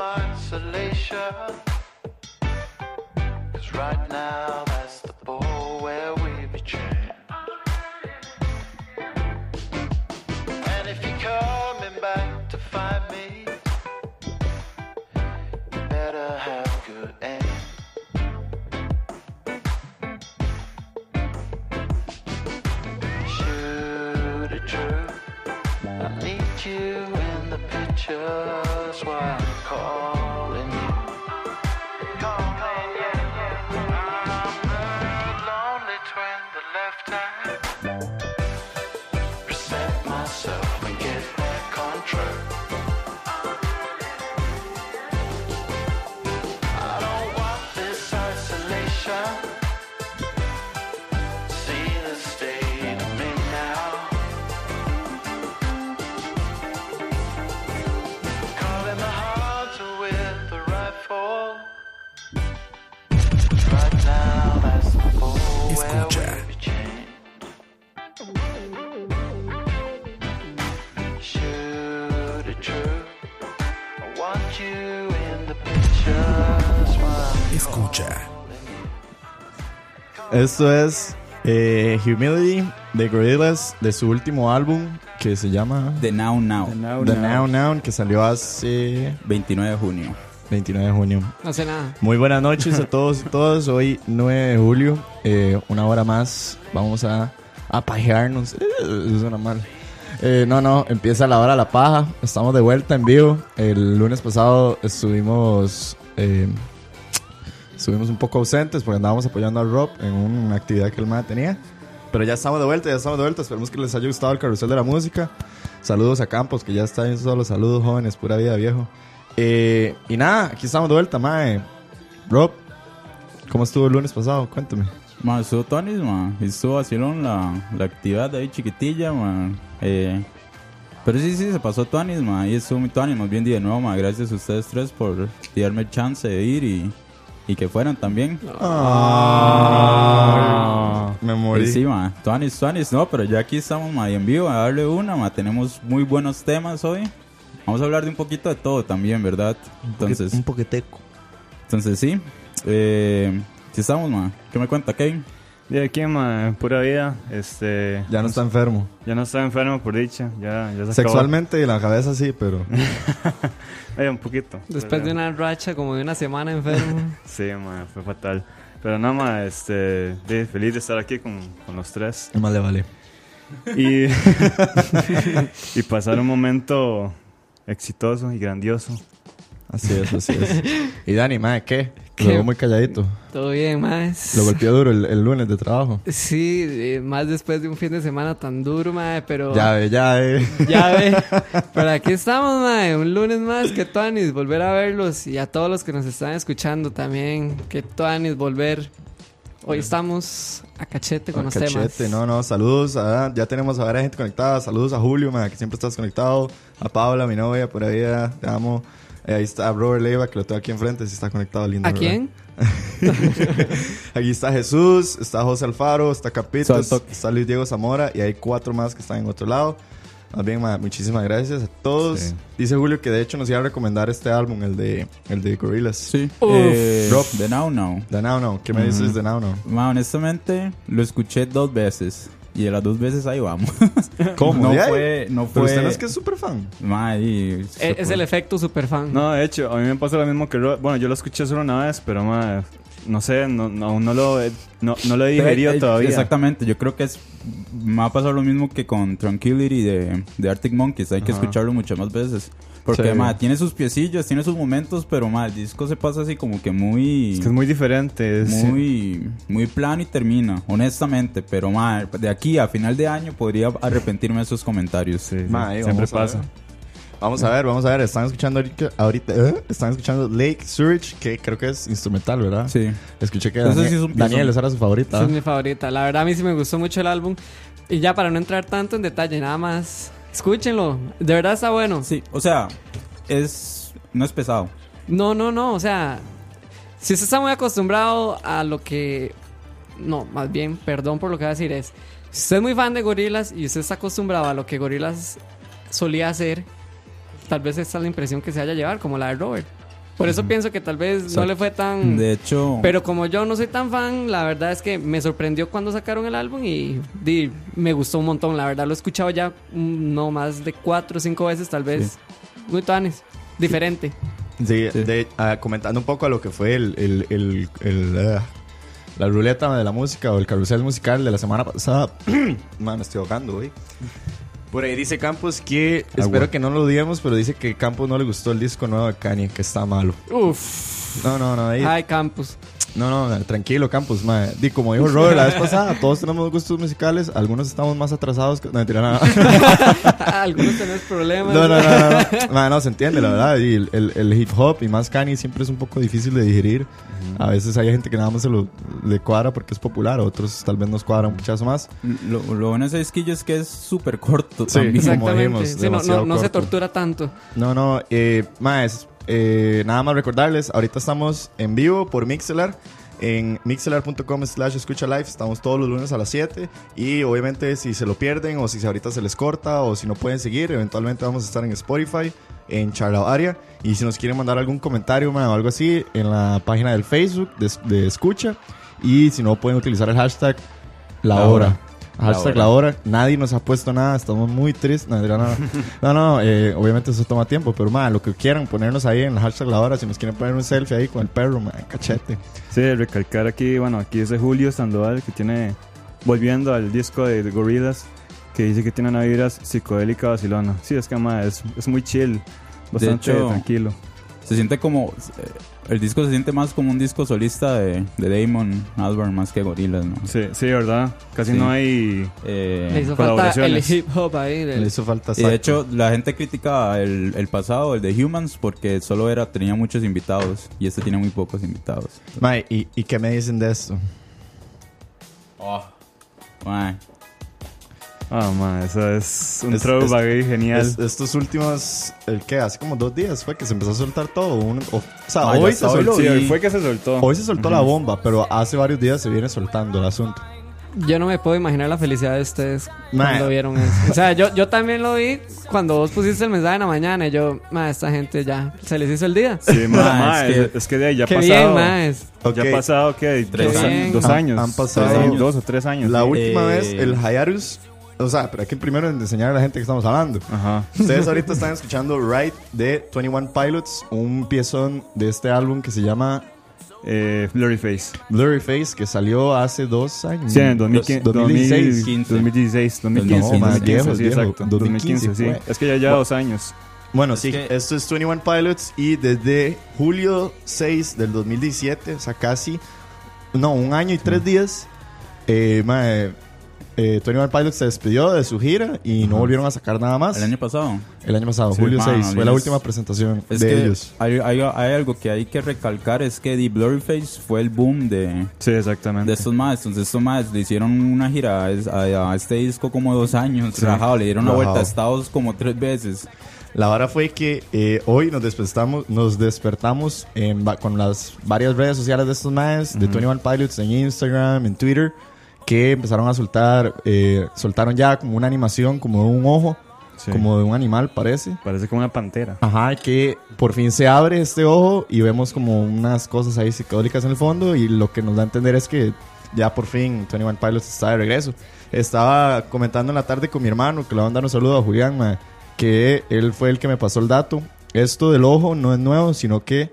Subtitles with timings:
[0.00, 1.18] Isolation.
[3.52, 7.12] Cause right now that's the ball where we be trained.
[10.72, 13.44] And if you're coming back to find me,
[15.72, 17.42] you better have good aim.
[23.36, 25.06] Shoot it true.
[25.84, 28.69] I need you in the pictures
[80.32, 84.86] Esto es eh, Humility de Gorillaz de su último álbum
[85.18, 86.68] que se llama The Now Now.
[87.04, 90.14] The Now Now que salió hace 29 de junio.
[90.50, 91.22] 29 de junio.
[91.44, 91.94] No sé nada.
[92.00, 93.68] Muy buenas noches a todos y todas.
[93.68, 96.58] Hoy 9 de julio, eh, una hora más.
[96.72, 97.32] Vamos a,
[97.68, 98.54] a pajearnos.
[98.54, 99.60] Eh, Eso suena mal.
[100.22, 102.06] Eh, no, no, empieza la hora de la paja.
[102.22, 103.38] Estamos de vuelta en vivo.
[103.56, 106.48] El lunes pasado estuvimos eh,
[107.80, 111.24] estuvimos un poco ausentes porque andábamos apoyando a Rob en una actividad que el MAD
[111.24, 111.56] tenía.
[112.12, 113.40] Pero ya estamos de vuelta, ya estamos de vuelta.
[113.40, 115.30] Esperemos que les haya gustado el carrusel de la música.
[115.80, 117.42] Saludos a Campos, que ya está en solo.
[117.42, 118.86] Saludos jóvenes, pura vida viejo.
[119.36, 121.62] Eh, y nada, aquí estamos de vuelta, mae.
[122.28, 122.50] Rob,
[123.50, 124.48] ¿cómo estuvo el lunes pasado?
[124.50, 124.84] Cuéntame.
[125.22, 126.34] Ma, estuvo Tonis, ma.
[126.40, 129.52] Estuvo vacilón la, la actividad ahí chiquitilla, ma.
[129.80, 130.22] Eh,
[131.02, 132.46] pero sí, sí, se pasó Tonis, ma.
[132.46, 133.96] Y estuvo muy Tonis, más bien de nuevo, ma.
[133.96, 136.92] Gracias a ustedes tres por darme chance de ir y,
[137.50, 138.38] y que fueran también.
[138.60, 139.92] Ah,
[141.20, 141.66] me morí.
[141.66, 142.14] Sí, ma.
[142.22, 144.08] Tonis, Tonis, no, pero ya aquí estamos, ma.
[144.08, 145.30] En vivo a darle una, ma.
[145.30, 147.02] Tenemos muy buenos temas hoy.
[147.66, 149.56] Vamos a hablar de un poquito de todo también, ¿verdad?
[149.84, 151.00] Entonces, un poqueteco.
[151.64, 152.20] entonces sí.
[152.66, 153.40] Eh,
[153.72, 154.30] sí estamos, ma.
[154.52, 155.24] ¿Qué me cuenta, Kevin?
[155.70, 157.14] Y aquí, ma, pura vida.
[157.30, 158.88] Este, Ya no está enfermo.
[159.06, 160.30] ya no está enfermo por dicha.
[160.40, 160.92] Ya, ya se acabó.
[160.94, 162.64] Sexualmente y la cabeza sí, pero.
[163.98, 164.58] Eh, un poquito.
[164.68, 167.00] Después de una racha como de una semana enfermo.
[167.26, 168.44] Sí, ma, fue fatal.
[168.82, 169.72] Pero nada más, este,
[170.26, 172.30] de- feliz de estar aquí con, con los tres.
[172.40, 172.84] Más le vale.
[173.76, 174.04] Y,
[175.74, 177.12] y pasar un momento
[177.66, 178.98] exitoso y grandioso.
[179.68, 180.62] Así es, así es.
[181.06, 181.92] Y Dani, mae, ¿qué?
[182.20, 183.04] Lo veo muy calladito.
[183.32, 184.34] Todo bien, más.
[184.36, 186.00] Lo golpeó duro el, el lunes de trabajo.
[186.06, 189.54] Sí, eh, más después de un fin de semana tan duro, mae, pero...
[189.54, 190.46] Ya ve, ya ve.
[190.68, 191.16] Ya ve.
[191.72, 192.96] Pero aquí estamos, mae.
[192.96, 193.70] Un lunes más.
[193.72, 195.26] Que Toanis, volver a verlos.
[195.28, 197.56] Y a todos los que nos están escuchando también.
[197.68, 198.90] Que Toanis, volver.
[199.64, 202.10] Hoy estamos a cachete con los Cachete, temas.
[202.10, 202.96] no, no, saludos.
[202.96, 204.58] a- ya tenemos a varias gente conectada.
[204.60, 206.50] Saludos a Julio, mae, que siempre estás conectado.
[206.80, 208.00] A Paula, mi novia, por ahí,
[208.40, 208.82] te amo.
[209.26, 211.88] Eh, ahí está Robert Leiva, que lo tengo aquí enfrente, si está conectado, lindo.
[211.88, 212.00] ¿A ¿verdad?
[212.00, 212.30] quién?
[214.14, 218.74] Aquí está Jesús, está José Alfaro, está Capitos, está Luis Diego Zamora y hay cuatro
[218.74, 219.76] más que están en otro lado.
[220.34, 222.20] Más bien, ma, muchísimas gracias a todos.
[222.20, 222.34] Sí.
[222.56, 225.56] Dice Julio que de hecho nos iba a recomendar este álbum, el de, el de
[225.56, 225.96] Gorillaz.
[225.96, 226.30] Sí.
[226.40, 227.26] Eh, Rob.
[227.36, 228.02] The Now Now.
[228.10, 229.54] The Now Now, ¿qué me dices de Now Now?
[229.64, 232.30] Ma, honestamente, lo escuché dos veces.
[232.54, 233.70] Y de las dos veces ahí vamos.
[234.36, 234.72] ¿Cómo?
[234.72, 235.62] No fue, no Pero fue.
[235.66, 236.66] usted no es que es súper fan.
[236.80, 239.12] Ma, y- E- Es, el efecto super fan.
[239.12, 241.46] No, de hecho, a mí me pasa lo mismo que Ro- Bueno, yo lo escuché
[241.46, 242.64] solo una vez, pero ma,
[243.06, 244.50] no sé, no, no, aún no lo, he-
[244.80, 246.08] no, no lo he digerido Eh, todavía.
[246.08, 247.18] Exactamente, yo creo que es
[247.72, 251.32] me va a pasar lo mismo que con Tranquility de, de Arctic Monkeys, hay que
[251.32, 251.40] Ajá.
[251.40, 252.50] escucharlo muchas más veces.
[252.84, 253.14] Porque Sí.
[253.18, 256.60] ma, tiene sus piecillos, tiene sus momentos, pero ma, el disco se pasa así como
[256.62, 258.42] que muy Es que es muy diferente.
[258.42, 263.32] es- muy muy plano y termina, honestamente, pero ma, de aquí a final de año
[263.32, 265.22] podría arrepentirme de esos comentarios.
[265.22, 266.40] sí, sí, Ma, ahí siempre vamos a pasa.
[267.20, 268.00] Vamos a ver, vamos a ver.
[268.00, 269.54] Están escuchando ahorita, ahorita ¿eh?
[269.68, 272.66] están escuchando Lake Surge, que creo que es instrumental, ¿verdad?
[272.68, 272.90] Sí.
[273.20, 275.18] Escuché que Daniel, sí es un Daniel, esa era su favorita.
[275.18, 275.90] Esa es mi favorita.
[275.90, 277.36] La verdad, a mí sí me gustó mucho el álbum.
[277.90, 280.12] Y ya para no entrar tanto en detalle, nada más.
[280.32, 280.98] Escúchenlo.
[281.18, 282.02] De verdad está bueno.
[282.02, 282.68] Sí, o sea,
[283.28, 283.80] es
[284.12, 284.68] no es pesado.
[285.08, 285.74] No, no, no.
[285.74, 286.18] O sea,
[286.98, 289.34] si usted está muy acostumbrado a lo que.
[289.98, 291.92] No, más bien, perdón por lo que voy a decir, es.
[292.30, 295.38] Si usted es muy fan de gorilas y usted está acostumbrado a lo que gorilas
[295.90, 296.64] solía hacer,
[297.48, 299.66] tal vez esta es la impresión que se haya llevar, como la de Robert.
[300.20, 301.46] Por eso pienso que tal vez no Exacto.
[301.46, 302.16] le fue tan.
[302.18, 305.70] De hecho, Pero como yo no soy tan fan, la verdad es que me sorprendió
[305.70, 308.54] cuando sacaron el álbum y, di, me gustó un montón.
[308.56, 311.84] La verdad lo he escuchado ya mm, no más de cuatro o cinco veces, tal
[311.84, 312.18] vez.
[312.68, 313.22] Muy tanes.
[313.58, 314.12] Diferente.
[314.58, 315.04] Sí, Sí.
[315.04, 318.42] de- ah, comentando un poco a lo que fue el, el, el, el, ah,
[319.18, 322.10] la ruleta de la música o el carrusel musical de la semana pasada.
[322.78, 323.70] Man, me estoy ahogando, güey.
[324.70, 328.16] Por ahí dice Campos que, espero que no lo digamos, pero dice que Campos no
[328.16, 330.14] le gustó el disco nuevo de Kanye, que está malo.
[330.30, 331.24] Uf.
[331.24, 332.56] No, no, no, ahí, Ay, Campus.
[332.94, 334.52] no, no, tranquilo, Campos, madre.
[334.60, 338.60] Di, como dijo Robert la vez pasada, todos tenemos gustos musicales, algunos estamos más atrasados
[338.60, 338.68] que...
[338.68, 339.18] No, mentira, nada.
[340.42, 341.52] Algunos tenés problemas.
[341.52, 342.70] No, no, no, no, no.
[342.70, 343.56] No, se entiende, la verdad.
[343.58, 346.42] Y el, el- el hip hop y más Kanye siempre es un poco difícil de
[346.42, 346.86] digerir.
[347.38, 348.68] A veces hay gente que nada más se lo
[349.04, 351.88] le cuadra porque es popular, otros tal vez nos cuadra un pichazo más.
[352.28, 354.74] lo, lo bueno de ese disquillo es que es súper corto Sí.
[354.74, 354.92] también.
[355.04, 355.38] como Exactamente.
[355.42, 357.30] dijimos, Sí, no, demasiado no, no se tortura tanto.
[357.56, 362.78] No, no, eh, más, eh, nada más recordarles, ahorita estamos en vivo por Mixelar.
[363.20, 365.20] En mixelar.com slash escucha live.
[365.20, 368.84] Estamos todos los lunes a las 7 y obviamente si se lo pierden o si
[368.84, 372.32] ahorita se les corta o si no pueden seguir, eventualmente vamos a estar en Spotify,
[372.68, 373.58] en Charla Aria.
[373.82, 377.50] Y si nos quieren mandar algún comentario o algo así en la página del Facebook
[377.58, 378.56] de, escucha.
[379.02, 380.56] Y si no pueden utilizar el hashtag
[381.22, 381.78] la, hora.
[382.20, 382.96] Hashtag La la hora.
[383.04, 384.16] Nadie nos ha puesto nada.
[384.16, 385.08] Estamos muy tristes.
[385.08, 385.38] No, no,
[386.02, 387.72] no, no, eh, obviamente eso toma tiempo.
[387.72, 389.96] Pero, man, lo que quieran, ponernos ahí en el hashtag la hora.
[389.96, 392.38] Si nos quieren poner un selfie ahí con el perro, man, cachete.
[392.70, 395.74] Sí, recalcar aquí, bueno, aquí es de Julio Sandoval que tiene,
[396.24, 398.04] volviendo al disco de The Gorillaz,
[398.54, 400.76] que dice que tiene una vibra psicodélica vacilona.
[400.82, 402.40] Sí, es que ma, es, es muy chill,
[402.92, 403.92] bastante hecho, tranquilo.
[404.44, 405.12] Se siente como.
[405.38, 405.48] eh,
[405.90, 409.62] El disco se siente más como un disco solista de, de Damon Albarn más que
[409.62, 410.14] Gorillaz, ¿no?
[410.24, 411.14] Sí, sí, ¿verdad?
[411.34, 411.58] Casi Sí.
[411.58, 412.30] no hay...
[412.44, 413.90] Eh, Le hizo falta el colaboraciones.
[413.90, 414.64] hip hop ahí.
[414.64, 418.24] del- Le hizo falta y de hecho, la gente critica el, el pasado, el de
[418.24, 422.20] Humans, porque solo era tenía muchos invitados y este tiene muy pocos invitados.
[422.40, 423.98] Mae, ¿y, ¿y qué me dicen de esto?
[426.64, 426.96] Mae,
[428.32, 430.80] Ah, ma, eso es un Es- throwback ahí genial.
[430.82, 434.28] Es- estos últimos, el que hace como dos días fue que se empezó a soltar
[434.28, 434.54] todo.
[434.54, 437.18] un- o, o sea, Ah, hoy, se hoy soltó, sí, hoy fue que se soltó.
[437.20, 440.40] hoy se soltó la bomba, pero hace varios días se viene soltando el asunto.
[441.06, 443.26] Yo no me puedo imaginar la felicidad de ustedes Ma.
[443.30, 443.92] cuando vieron eso.
[444.10, 445.38] O sea, yo, yo también lo vi
[445.68, 448.98] cuando vos pusiste el mensaje en la mañana y yo, ma, esta gente ya se
[448.98, 449.58] les hizo el día.
[449.60, 451.48] Sí, ma, Ma, es es, que- es que de ahí ya ha Qué pasado...
[451.60, 452.06] bien, ma.
[452.06, 452.56] es- Ok.
[452.56, 453.46] Ya ha pasado, ¿qué?
[453.50, 454.12] Tres dos, años.
[454.14, 454.58] Dos Han- años.
[454.58, 456.10] han pasado- Tres años, Dos o tres años.
[456.10, 457.78] La última Eh, vez, el Hayarus.
[458.20, 460.38] O sea, pero hay que primero enseñar a la gente que estamos hablando.
[460.52, 460.84] Ajá.
[460.98, 466.02] Ustedes ahorita están escuchando Right de 21 Pilots, un piezón de este álbum que se
[466.02, 466.44] llama
[467.04, 468.12] Eh, Blurry Face.
[468.28, 470.52] Blurry Face, que salió hace dos años.
[470.52, 471.20] Sí, en el 2015.
[471.20, 472.28] 2016.
[472.28, 473.00] 2016.
[473.02, 473.52] 2015.
[473.52, 474.66] No, más 2015, viejo, sí, exacto.
[474.68, 475.44] 2015 2015, sí.
[475.44, 475.72] fue.
[475.72, 476.74] Es que ya lleva dos años.
[477.14, 482.20] Bueno, Es sí, que- esto es 21 Pilots y desde julio 6 del 2017, o
[482.20, 482.78] sea, casi,
[483.54, 484.86] no, un año y tres días,
[485.46, 486.32] eh, mae,
[486.96, 490.36] eh, 21 Pilots se despidió de su gira y no volvieron a sacar nada más.
[490.36, 490.98] el año pasado.
[491.24, 494.12] El año pasado, Sí, julio mano, 6, fue la última presentación Es de que ellos.
[494.18, 498.08] Hay, hay, hay algo que hay que recalcar: es que The Blurryface fue el boom
[498.08, 499.28] de, Sí, exactamente.
[499.30, 499.78] de estos más.
[499.80, 503.74] Entonces, estos más le hicieron una gira a, a- este disco como dos años.
[503.74, 504.64] Trabajado, le dieron la Rajado.
[504.70, 506.28] vuelta a Estados como tres veces.
[506.72, 511.96] La vara fue que eh, hoy nos despertamos, nos despertamos en con las varias redes
[511.96, 515.12] sociales de estos maes, de 21 Pilots, en Instagram, en Twitter,
[515.70, 519.76] que empezaron a soltar, eh, soltaron ya como una animación, como de un ojo,
[520.16, 520.32] Sí.
[520.32, 521.56] como de un animal parece.
[521.62, 522.58] Parece como una pantera.
[522.60, 527.22] Ajá, que por fin se abre este ojo y vemos como unas cosas ahí psicodélicas
[527.24, 529.12] en el fondo y lo que nos da a entender es que
[529.54, 531.54] ya por fin 21 Pilots está de regreso.
[531.92, 534.76] Estaba comentando en la tarde con mi hermano, que le van a dar un saludo
[534.76, 535.38] a Julián, mae,
[535.76, 537.62] que él fue el que me pasó el dato.
[537.92, 539.92] Esto del ojo no es nuevo, sino que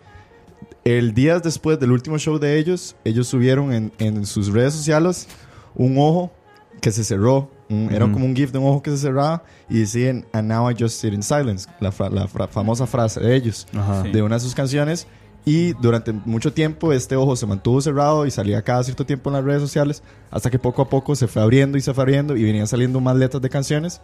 [0.86, 5.28] el día después del último show de ellos, ellos subieron en, en sus redes sociales
[5.78, 6.32] un ojo
[6.82, 7.50] que se cerró.
[7.70, 10.70] Un- Era como un GIF de un ojo que se cerraba y decían, and now
[10.72, 14.04] I just sit in silence, la, fra- la fra- famosa frase de ellos, Ajá.
[14.04, 14.12] Sí.
[14.12, 15.06] de una de sus canciones.
[15.44, 19.36] Y durante mucho tiempo este ojo se mantuvo cerrado y salía cada cierto tiempo en
[19.36, 22.36] las redes sociales, hasta que poco a poco se fue abriendo y se fue abriendo
[22.36, 24.02] y venían saliendo más letras de canciones.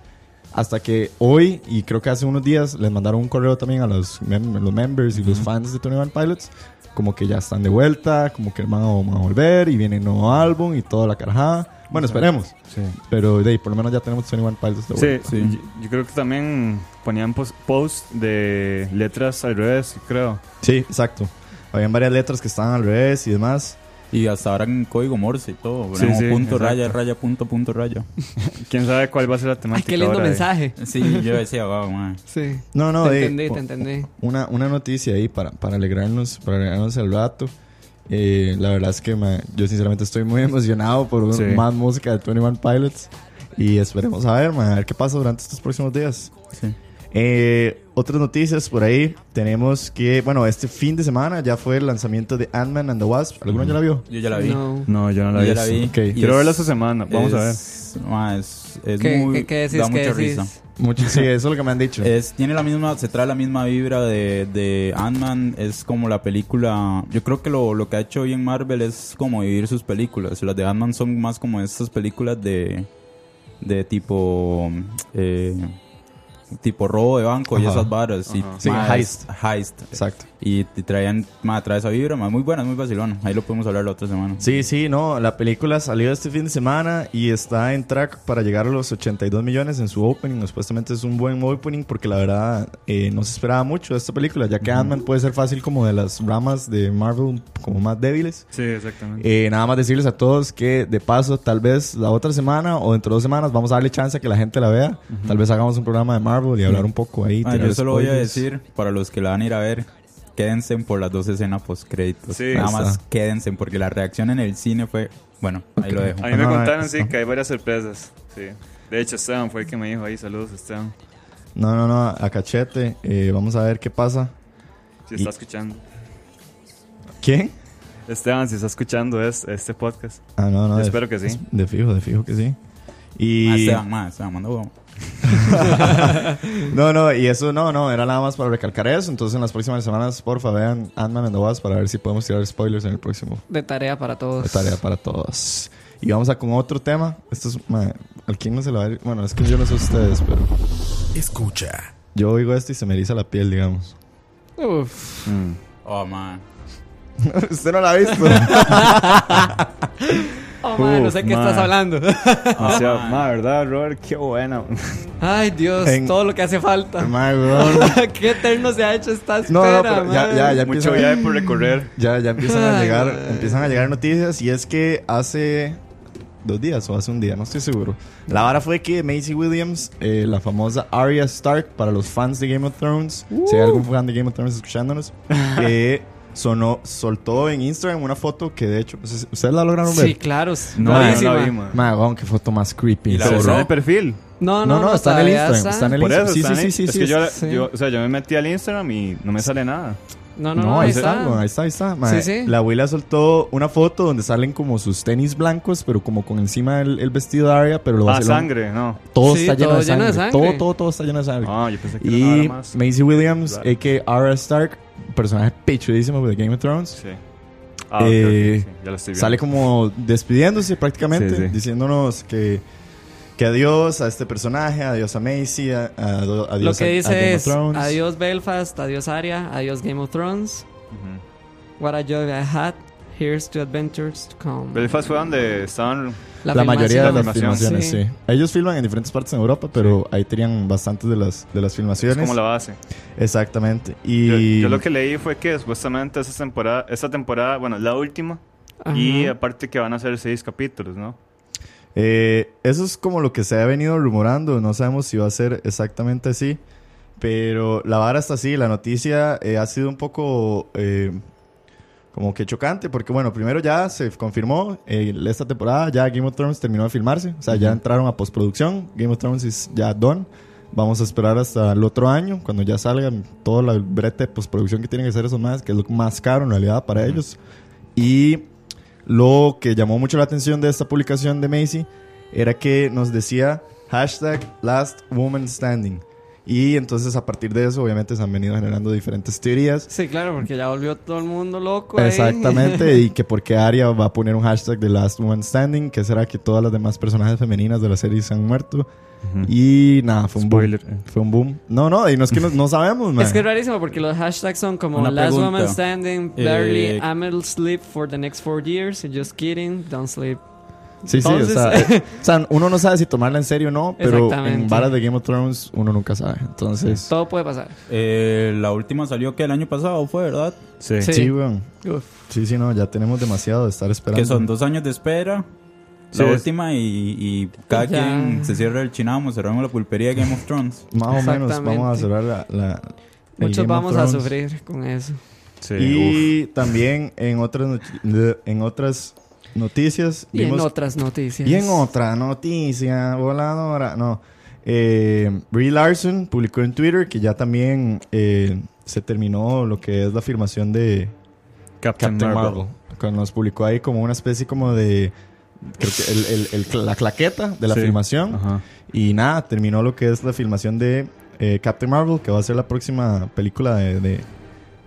[0.54, 3.88] Hasta que hoy, y creo que hace unos días, les mandaron un correo también a
[3.88, 6.50] los, mem- los members y los fans de Tony Van Pilots,
[6.94, 9.98] como que ya están de vuelta, como que van a, van a volver y viene
[9.98, 11.86] un nuevo álbum y toda la carajada.
[11.90, 12.48] Bueno, esperemos.
[12.74, 12.82] Sí.
[13.10, 15.30] Pero de ahí, por lo menos ya tenemos 21 Pilots de Sí, vuelta.
[15.30, 15.50] Sí.
[15.58, 20.40] Yo, yo creo que también ponían pos- post de letras al revés, creo.
[20.62, 21.28] Sí, exacto.
[21.72, 23.78] Habían varias letras que estaban al revés y demás.
[24.14, 25.96] Y hasta ahora en código Morse y todo.
[25.96, 26.58] Sí, como sí, punto, exacto.
[26.60, 28.06] raya, raya, punto, punto, raya.
[28.70, 30.74] ¿Quién sabe cuál va a ser la Ay, temática qué lindo ahora mensaje.
[30.86, 32.16] Sí, yo decía, wow, man.
[32.26, 32.56] Sí.
[32.74, 34.06] No, no, te de- entendí, te entendí.
[34.22, 37.50] una, una noticia ahí para, para alegrarnos para alegrarnos el rato.
[38.10, 41.44] Eh, la verdad es que ma, yo sinceramente estoy muy emocionado por un- Sí.
[41.44, 43.10] más música de 21 Pilots.
[43.58, 46.32] Y esperemos a ver, ma, a ver qué pasa durante estos próximos días.
[46.60, 46.74] Sí.
[47.14, 49.16] Eh, otras noticias por ahí.
[49.34, 53.06] Tenemos que, bueno, este fin de semana ya fue el lanzamiento de Ant-Man and the
[53.06, 53.44] Wasp.
[53.44, 54.04] ¿Alguno ya la vio?
[54.10, 54.50] Yo ya la vi.
[54.50, 54.84] No.
[54.88, 55.88] No, yo no la Yo he ya la vi.
[55.90, 57.06] Quiero es- verla esta semana.
[57.06, 57.50] Vamos a ver.
[57.52, 57.96] es-
[58.40, 59.34] es, es ¿Qué, muy.
[59.36, 59.78] qué, qué decís?
[59.80, 60.18] da ¿Qué mucha decís?
[60.40, 60.48] risa.
[60.80, 62.04] Mucho, sí, eso es lo que me han dicho.
[62.06, 65.54] Es, tiene la misma, se trae la misma vibra de, de Ant-Man.
[65.60, 67.06] Es como la película.
[67.12, 70.42] Yo creo que lo, lo que ha hecho bien Marvel es como vivir sus películas.
[70.42, 72.84] Las de Ant-Man son más como estas películas de,
[73.62, 74.72] de tipo.
[75.14, 75.56] eh,
[76.62, 77.72] tipo robo de banco y Ajá.
[77.72, 78.36] esas varas.
[78.36, 78.44] Y.
[78.58, 79.30] Sí, ma, heist.
[79.42, 79.82] Heist.
[79.84, 80.26] Exacto.
[80.46, 83.18] Y te traían, ma, trae esa vibra, ma, muy buena, es muy vacilona.
[83.24, 84.36] Ahí lo podemos hablar la otra semana.
[84.40, 88.42] Sí, sí, no, la película salió este fin de semana y está en track para
[88.42, 90.46] llegar a los 82 millones en su opening.
[90.46, 94.12] Supuestamente es un buen opening porque la verdad eh, no se esperaba mucho de esta
[94.12, 98.00] película, ya que Ant-Man puede ser fácil como de las ramas de Marvel como más
[98.02, 98.46] débiles.
[98.50, 99.46] Sí, exactamente.
[99.46, 102.92] Eh, nada más decirles a todos que de paso tal vez la otra semana o
[102.92, 105.00] dentro de dos semanas vamos a darle chance a que la gente la vea.
[105.26, 107.44] Tal vez hagamos un programa de Marvel y hablar un poco ahí.
[107.46, 109.86] Ah, yo solo voy a decir, para los que la van a ir a ver,
[110.36, 112.38] quédense por las dos escenas post créditos.
[112.38, 112.54] Sí.
[112.56, 115.10] Nada más quédense porque la reacción en el cine fue,
[115.42, 116.20] bueno, ahí lo dejo.
[116.24, 118.12] A mí me No, no, contaron, sí, que hay varias sorpresas.
[118.36, 118.48] Sí.
[118.92, 120.94] De hecho, Esteban fue el que me dijo ahí, saludos, Esteban.
[121.56, 122.96] No, no, no, a cachete.
[123.04, 124.30] eh, vamos a ver qué pasa.
[125.10, 125.76] Si está Y- escuchando.
[127.22, 127.52] ¿Quién?
[128.08, 130.22] Esteban, si está escuchando es, este podcast.
[130.36, 130.78] Ah, no, no.
[130.78, 131.40] Yo espero que sí.
[131.52, 132.56] De fijo, de fijo que sí.
[133.18, 133.48] Y...
[133.50, 134.50] Ah, Esteban, ma, Esteban, manda.
[136.74, 139.12] No, no, y eso no, no, era nada más para recalcar eso.
[139.12, 142.26] Entonces en las próximas semanas, porfa, vean Ant-Man and the Wasp para ver si podemos
[142.26, 143.38] tirar spoilers en el próximo.
[143.50, 144.44] De tarea para todos.
[144.44, 145.72] De tarea para todos.
[146.02, 147.18] Y vamos a con otro tema.
[147.32, 147.60] Esto es,
[148.28, 149.00] ¿al quién no se lo va a ir?
[149.04, 150.40] Bueno, es que yo no sé ustedes, pero
[151.16, 151.94] Escucha.
[152.16, 153.96] yo oigo esto y se me eriza la piel, digamos.
[154.58, 155.28] Uf.
[155.28, 155.54] Mm.
[155.86, 156.40] Oh, man.
[157.50, 158.16] Usted no la ha visto.
[160.66, 161.46] Oh, man, no sé qué man.
[161.48, 161.98] estás hablando.
[161.98, 163.10] O sea, man.
[163.12, 164.00] ma, ¿verdad, Robert?
[164.00, 164.66] Qué bueno.
[165.20, 167.06] Ay, Dios, En- todo lo que hace falta.
[168.14, 170.94] Qué eterno se ha hecho esta No, espera, no, pero ya, ya, ya Mucho empiezan,
[170.96, 171.90] viaje por recorrer.
[171.98, 173.16] ya, ya empiezan a Ay, llegar, man.
[173.32, 175.76] empiezan a llegar noticias y es que hace
[176.44, 177.96] dos días o hace un día, no estoy seguro.
[178.28, 182.48] La vara fue que Macy Williams, eh, la famosa Arya Stark para los fans de
[182.50, 185.14] Game of Thrones, si hay algún fan de Game of Thrones escuchándonos,
[185.62, 186.02] eh,
[186.34, 190.08] sonó, soltó en Instagram una foto que de hecho, no si- ¿ustedes la lograron ver?
[190.08, 190.54] Sí, claro.
[190.78, 191.70] No, yo no la vi, ma.
[191.74, 193.12] Ma, weón, qué foto más creepy.
[193.14, 193.40] Y la borró.
[193.40, 194.16] está en el perfil.
[194.40, 196.34] No, No, no, no, está en el Instagram, está en el Por eso, Instagram.
[196.34, 197.52] Sí, está sí, en- sí, sí, Es sí, que yo, sí.
[197.52, 199.96] yo- o sea, yo me metí al Instagram y no me sale nada.
[200.36, 201.40] No, no, No, no, ahí ahí está, está.
[201.40, 202.10] ahí está, ahí está.
[202.10, 202.48] Sí, sí.
[202.48, 206.82] La abuela soltó una foto donde salen como sus tenis blancos, pero como con encima
[206.82, 208.98] el, el vestido de Arya, pero lo Ah, sangre, no.
[209.14, 210.08] Todo Sí, está lleno, todo de, lleno sangre.
[210.08, 210.32] de sangre.
[210.32, 211.48] Todo, todo, todo está lleno de sangre.
[211.48, 212.76] Ah, yo pensé que era y más.
[212.76, 213.70] Macy Williams, Claro.
[213.70, 214.18] a.k.a.
[214.18, 214.78] Arya Stark,
[215.16, 217.10] personaje pechudísimo de Game of Thrones, Sí.
[217.90, 219.20] Ah, ok, Eh, sí, ya lo estoy viendo.
[219.22, 221.48] sale como despidiéndose prácticamente, Sí, sí.
[221.50, 222.60] diciéndonos que,
[223.38, 226.88] que adiós a este personaje, adiós a Macy, a- a- adiós Lo a- que a
[226.88, 227.84] dice Game of es Thrones.
[227.84, 230.66] adiós Belfast, adiós Aria, adiós Game of Thrones.
[230.92, 231.84] Ujú.
[231.84, 232.74] What a joy I had.
[233.20, 234.74] Here's to adventures to come.
[234.74, 236.14] Belfast fue donde estaban.
[236.44, 238.04] La, mayoría de las filmaciones, sí.
[238.04, 238.10] Sí.
[238.28, 241.72] Ellos filman en diferentes partes en Europa, pero ahí tenían bastantes de las, de las
[241.72, 242.18] Es filmaciones.
[242.18, 242.74] como la base.
[243.18, 243.96] Exactamente.
[244.04, 247.96] Y Yo, yo lo que leí fue que supuestamente esa temporada, esta temporada, bueno, la
[247.96, 248.40] última.
[248.84, 248.98] Ajá.
[248.98, 251.16] Y aparte que van a ser seis capítulos, ¿no?
[251.96, 254.60] Eh, eso es como lo que se ha venido rumorando.
[254.60, 256.58] No sabemos si va a ser exactamente así.
[257.20, 258.58] Pero la vara está así.
[258.58, 260.70] La noticia eh, ha sido un poco.
[260.74, 261.12] eh,
[262.14, 266.36] como que chocante, porque bueno, primero ya se confirmó, eh, esta temporada ya Game of
[266.36, 269.94] Thrones terminó de filmarse, o sea, ya entraron a postproducción, Game of Thrones es ya
[269.94, 270.26] done.
[270.76, 274.82] Vamos a esperar hasta el otro año, cuando ya salgan todo el brete de postproducción
[274.82, 277.38] que tienen que hacer esos más, que es lo más caro en realidad para ellos.
[277.96, 278.46] Y
[279.06, 281.86] lo que llamó mucho la atención de esta publicación de Macy
[282.32, 286.00] era que nos decía hashtag Last Woman Standing.
[286.46, 289.86] Y entonces a partir de eso obviamente se han venido generando diferentes teorías.
[289.90, 292.00] Sí, claro, porque ya volvió todo el mundo loco.
[292.02, 296.04] Exactamente, y que porque Arya va a poner un hashtag de Last Woman Standing, que
[296.04, 298.86] será que todas las demás personajes femeninas de la serie se han muerto.
[299.48, 300.84] Y nada, fue un Spoiler.
[300.84, 300.98] boom.
[301.06, 301.60] Fue un boom.
[301.70, 303.26] No, no, y no es que no, no sabemos, man.
[303.26, 305.46] Es que es rarísimo porque los hashtags son como Una Last pregunta.
[305.60, 310.40] Woman Standing, Eh, Barely, I'm sleep for the next four years, just kidding, don't sleep.
[311.06, 313.72] Sí, sí, o sea, eh, o sea, uno no sabe si tomarla en serio o
[313.72, 316.38] no, pero en varas de Game of Thrones uno nunca sabe.
[316.42, 317.68] Entonces, Todo puede pasar.
[317.90, 320.54] Eh, la última salió que el año pasado fue, ¿verdad?
[320.80, 321.02] Sí.
[321.02, 321.14] Sí.
[321.14, 321.62] sí, weón.
[321.86, 322.04] Uf.
[322.30, 324.22] Sí, sí, no, ya tenemos demasiado de estar esperando.
[324.22, 325.44] Que son dos años de espera.
[326.16, 326.78] La última y,
[327.20, 327.90] y cada Ya.
[328.04, 330.86] quien se cierra el chinamo, cerramos la pulpería de Game of Thrones.
[330.94, 332.46] Más o menos vamos a cerrar la...
[332.50, 332.82] la-
[333.40, 335.14] Muchos Game of vamos a sufrir con eso.
[335.60, 335.82] Sí, uf.
[335.82, 339.16] Y también en otras, en otras
[339.56, 341.48] noticias Y en vimos- otras noticias.
[341.48, 344.22] Y en otra noticia voladora, no.
[344.66, 350.14] Eh, Brie Larson publicó en Twitter que ya también eh, se terminó lo que es
[350.14, 351.10] la filmación de
[351.82, 352.54] Captain, Captain Marvel.
[352.60, 352.76] Marvel.
[353.00, 355.12] Cuando nos publicó ahí como una especie como de...
[355.80, 357.82] Creo que el- el- el- la claqueta de la Sí.
[357.82, 358.36] filmación.
[358.36, 358.62] Ajá.
[358.94, 361.08] Y nada, terminó lo que es la filmación de
[361.40, 364.20] eh, Captain Marvel, que va a ser la próxima película de, de,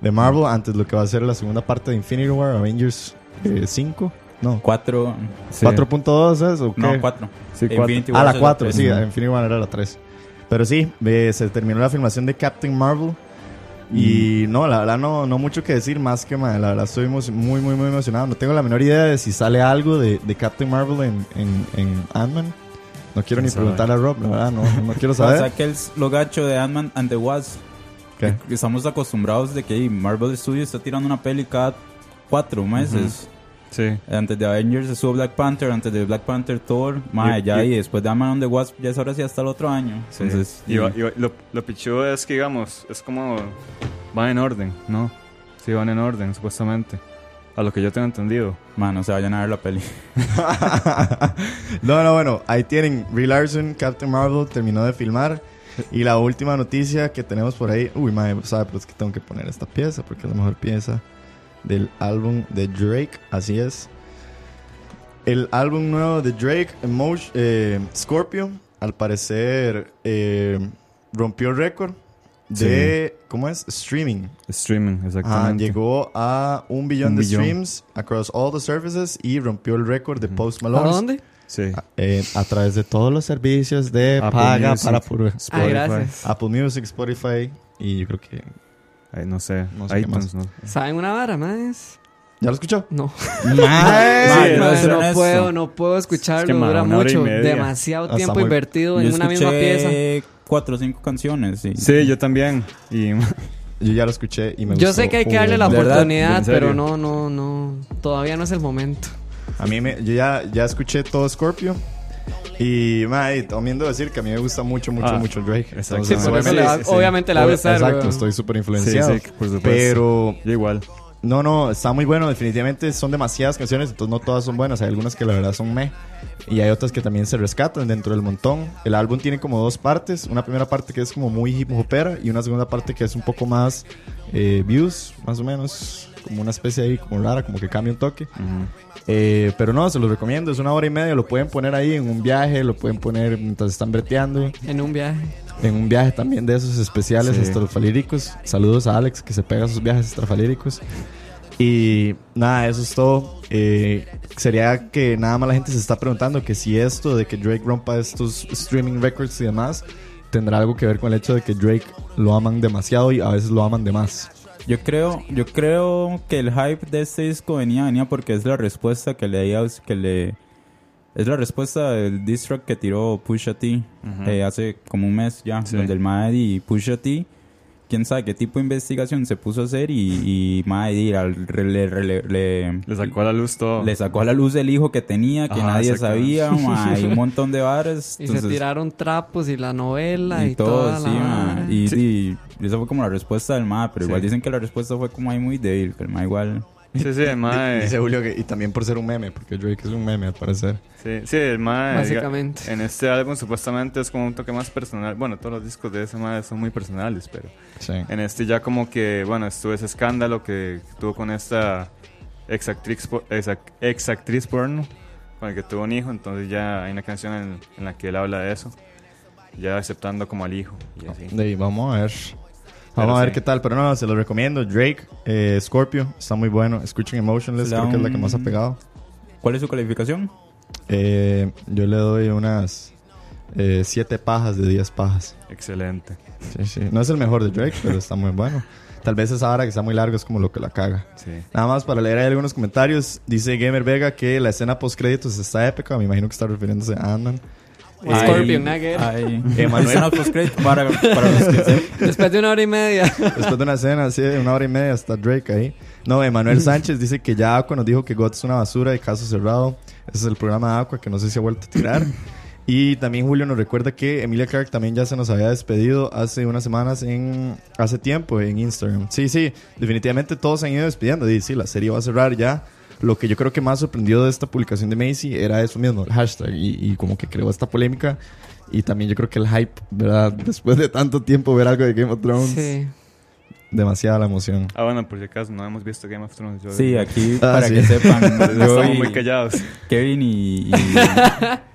[0.00, 3.14] de Marvel, antes lo que va a ser la segunda parte de Infinity War, Avengers
[3.44, 4.12] eh, 5.
[4.42, 5.14] No, Cuatro.
[5.50, 5.64] Sí.
[5.64, 6.80] 4.2 es o qué?
[6.80, 7.28] No, cuatro.
[7.54, 7.82] Sí, cuatro.
[7.84, 8.76] Infinity Ah, War la es 4, tres.
[8.76, 8.86] sí.
[8.86, 9.98] Infinity War era la 3.
[10.48, 13.12] Pero sí, eh, se terminó la filmación de Captain Marvel.
[13.92, 17.06] Y no, la verdad no, no mucho que decir más que ma, la verdad estoy
[17.06, 18.26] muy, muy, muy emocionado.
[18.26, 21.66] No tengo la menor idea de si sale algo de, de Captain Marvel en, en,
[21.76, 22.52] en Ant-Man.
[23.14, 25.52] No quiero ni preguntarle a Rob, la verdad, no, no quiero O sea, saber.
[25.52, 27.60] que es lo gacho de Ant-Man and the Wasp.
[28.50, 31.74] Estamos acostumbrados de que Marvel Studios está tirando una peli cada
[32.28, 33.28] cuatro meses.
[33.76, 33.98] Sí.
[34.10, 37.74] Antes de Avengers estuvo Black Panther, antes de Black Panther Thor, más Y- allá y-
[37.74, 40.02] y después de and the Wasp ya es ahora sí hasta el otro año.
[40.08, 40.22] Sí.
[40.22, 43.36] Entonces, Y y va- lo, lo pichudo es que, digamos, es como.
[44.14, 45.10] Van en orden, ¿no?
[45.64, 46.98] Sí, van en orden, supuestamente.
[47.54, 48.56] A lo que yo tengo entendido.
[48.76, 49.80] man, no se vayan a ver la peli.
[51.82, 55.42] no, no, bueno, ahí tienen Brie Larson, Captain Marvel terminó de filmar.
[55.90, 59.12] Y la última noticia que tenemos por ahí, uy, madre, sabe, pero es que tengo
[59.12, 61.02] que poner esta pieza porque es la mejor pieza
[61.66, 63.88] del álbum de Drake, así es.
[65.24, 68.50] El álbum nuevo de Drake, Emotion, eh, Scorpio,
[68.80, 70.58] al parecer eh,
[71.12, 71.92] rompió el récord
[72.48, 73.64] de, ¿cómo es?
[73.66, 74.28] Streaming.
[74.48, 75.64] Streaming, Ah, exactamente.
[75.64, 77.42] llegó a un billón Un de billón.
[77.42, 80.90] streams across all the services y rompió el récord de Post ¿A Malone.
[80.90, 81.20] dónde?
[81.48, 81.72] Sí.
[81.96, 84.84] Eh, a través de todos los servicios de Apple paga Music.
[84.84, 85.00] para Ah,
[85.36, 85.68] Spotify.
[85.70, 86.26] gracias.
[86.26, 87.50] Apple Music, Spotify
[87.80, 88.42] y yo creo que
[89.12, 89.66] Ay, no sé.
[89.76, 90.46] No sé qué ¿no?
[90.64, 91.98] ¿Saben una vara más?
[92.40, 92.86] ¿Ya lo escuchó?
[92.90, 93.12] No.
[93.44, 96.42] Mae, no, puedo, no puedo escucharlo.
[96.42, 97.24] Es que, Dura mucho.
[97.24, 99.88] Demasiado Hasta tiempo muy- invertido Yo en una misma pieza.
[99.88, 101.60] escuché cuatro o cinco canciones.
[101.60, 101.72] Sí.
[101.76, 102.64] Sí, yo también.
[102.90, 103.10] Y
[103.80, 106.42] Yo ya lo escuché y me Yo gustó sé que hay que darle la oportunidad,
[106.46, 107.74] pero no, no, no.
[108.00, 109.08] Todavía no es el momento.
[109.58, 111.76] A mí me, yo ya, ya escuché todo Scorpio
[112.58, 115.68] y mae, también debo decir que a mí me gusta mucho, mucho, Ah, mucho Drake.
[115.76, 116.08] exactamente.
[116.08, 116.90] Sí, por eso obviamente, le va- sí, sí.
[116.94, 117.52] obviamente le va a.
[117.52, 119.14] Exacto, estoy súper influenciado.
[119.14, 119.60] sí, por supuesto.
[119.62, 120.80] Pero Yo igual.
[121.22, 122.28] No, no, está muy bueno.
[122.28, 124.80] Definitivamente son demasiadas canciones, entonces no todas son buenas.
[124.80, 125.90] Hay algunas que la verdad son meh.
[126.46, 128.66] Y hay otras que también se rescatan dentro del montón.
[128.84, 130.26] El álbum tiene como dos partes.
[130.30, 133.16] Una primera parte que es como muy hip hopera y una segunda parte que es
[133.16, 133.84] un poco más
[134.32, 136.10] eh, views, más o menos.
[136.26, 138.24] Como una especie ahí como rara, como que cambia un toque.
[138.24, 138.66] Ujú.
[139.06, 140.50] Eh, pero no, se los recomiendo.
[140.50, 141.14] Es una hora y media.
[141.14, 144.50] Lo pueden poner ahí en un viaje, lo pueden poner mientras están breteando.
[144.66, 145.20] En un viaje.
[145.62, 147.42] En un viaje también de esos especiales Sí.
[147.42, 148.32] estrafalíricos.
[148.44, 150.80] Saludos a Alex que se pega sus viajes estrafalíricos.
[151.58, 153.40] Y nada, eso es todo.
[153.48, 157.36] Eh, sería que nada más la gente se está preguntando que si esto de que
[157.36, 159.84] Drake rompa estos streaming records y demás
[160.30, 161.86] tendrá algo que ver con el hecho de que Drake
[162.18, 164.30] lo aman demasiado y a veces lo aman de más.
[164.66, 168.56] Yo creo, yo creo que el hype de este disco venía, venía porque es la
[168.56, 169.54] respuesta que le
[169.86, 170.34] que le
[171.14, 173.82] es la respuesta del diss track que tiró Pusha T
[174.26, 175.76] eh, hace como un mes ya, Sí.
[175.76, 177.24] donde el Mae y Pusha T,
[177.88, 181.64] quién sabe qué tipo de investigación se puso a hacer y, y Mae al- re-
[181.64, 183.84] le, le- le- Le sacó a la luz todo.
[183.84, 186.50] le sacó a la luz el hijo que tenía, que Ajá, nadie sabía,
[187.00, 188.16] y un montón de bares.
[188.18, 191.66] Y se tiraron trapos y la novela y, y todo, toda sí, la.
[191.72, 192.36] Y, Sí.
[192.60, 195.08] y esa fue como la respuesta del MA, pero igual dicen que la respuesta fue
[195.08, 196.64] como ahí muy débil, que el MA igual
[196.98, 197.82] Sí, sí, el mae.
[197.82, 200.34] Dice Julio que, y también por ser un meme, porque Drake es un meme al
[200.34, 200.76] parecer.
[201.02, 201.96] Sí, sí, el mae.
[201.96, 202.72] Básicamente.
[202.72, 205.14] En este álbum supuestamente es como un toque más personal.
[205.14, 207.92] Bueno, todos los discos de ese mae son muy personales, pero Sí.
[208.08, 211.90] en este ya como que, bueno, estuvo ese escándalo que tuvo con esta
[212.48, 214.86] ex actriz, po- ex, ac- ex actriz porno,
[215.40, 218.08] con el que tuvo un hijo, entonces ya hay una canción en, en la que
[218.08, 218.70] él habla de eso,
[219.58, 220.74] ya aceptando como al hijo.
[221.02, 221.26] Y así.
[221.34, 222.12] De ahí, vamos a ver.
[222.96, 224.64] Vamos a ver qué tal, pero no, se lo recomiendo.
[224.64, 226.80] Drake, eh, Scorpio, está muy bueno.
[226.82, 228.78] Escuchen Emotionless, creo que es la que más ha pegado.
[229.40, 230.30] ¿Cuál es su calificación?
[230.88, 232.92] Eh, yo le doy unas
[233.54, 235.36] 7 pajas de 10 pajas.
[235.50, 236.16] Excelente.
[236.56, 236.80] Sí, sí.
[236.90, 238.62] No es el mejor de Drake, pero está muy bueno.
[239.02, 241.06] Tal vez esa hora que está muy largo es como lo que la caga.
[241.14, 241.30] Sí.
[241.54, 243.20] Nada más para leer ahí algunos comentarios.
[243.24, 245.96] Dice Gamer Vega que la escena post créditos está épica.
[245.96, 247.40] Me imagino que está refiriéndose a Ant-Man.
[248.02, 249.00] Scorpion Nugget.
[249.58, 249.86] Emanuel.
[249.86, 251.88] escenas post-credit para, para los que.
[252.06, 253.04] Después de una hora y media.
[253.18, 255.74] Después de una escena, así de una hora y media, está Drake ahí.
[256.06, 258.98] No, Emanuel Sánchez dice que ya Aqua nos dijo que God es una basura y
[258.98, 259.76] caso cerrado.
[260.08, 262.06] Ese es el programa de Aqua que no sé si ha vuelto a tirar.
[262.66, 266.46] Y también Julio nos recuerda que Emilia Clark también ya se nos había despedido hace
[266.46, 269.06] unas semanas en hace tiempo en Instagram.
[269.08, 271.30] Sí, sí, definitivamente todos se han ido despidiendo.
[271.30, 272.64] Y sí, la serie va a cerrar ya.
[273.00, 276.04] Lo que yo creo que más sorprendió de esta publicación de Macy era eso mismo,
[276.04, 278.18] el hashtag, y, y como que creó esta polémica.
[278.72, 280.32] Y también yo creo que el hype, ¿verdad?
[280.44, 282.86] Después de tanto tiempo ver algo de Game of Thrones, Sí.
[283.70, 284.66] demasiada la emoción.
[284.74, 286.62] Ah, bueno, por si acaso no hemos visto Game of Thrones.
[286.62, 287.74] Yo- Sí, aquí Ah, para sí.
[287.74, 289.54] que sepan, yo Estamos y muy callados.
[289.88, 290.72] Kevin y, y,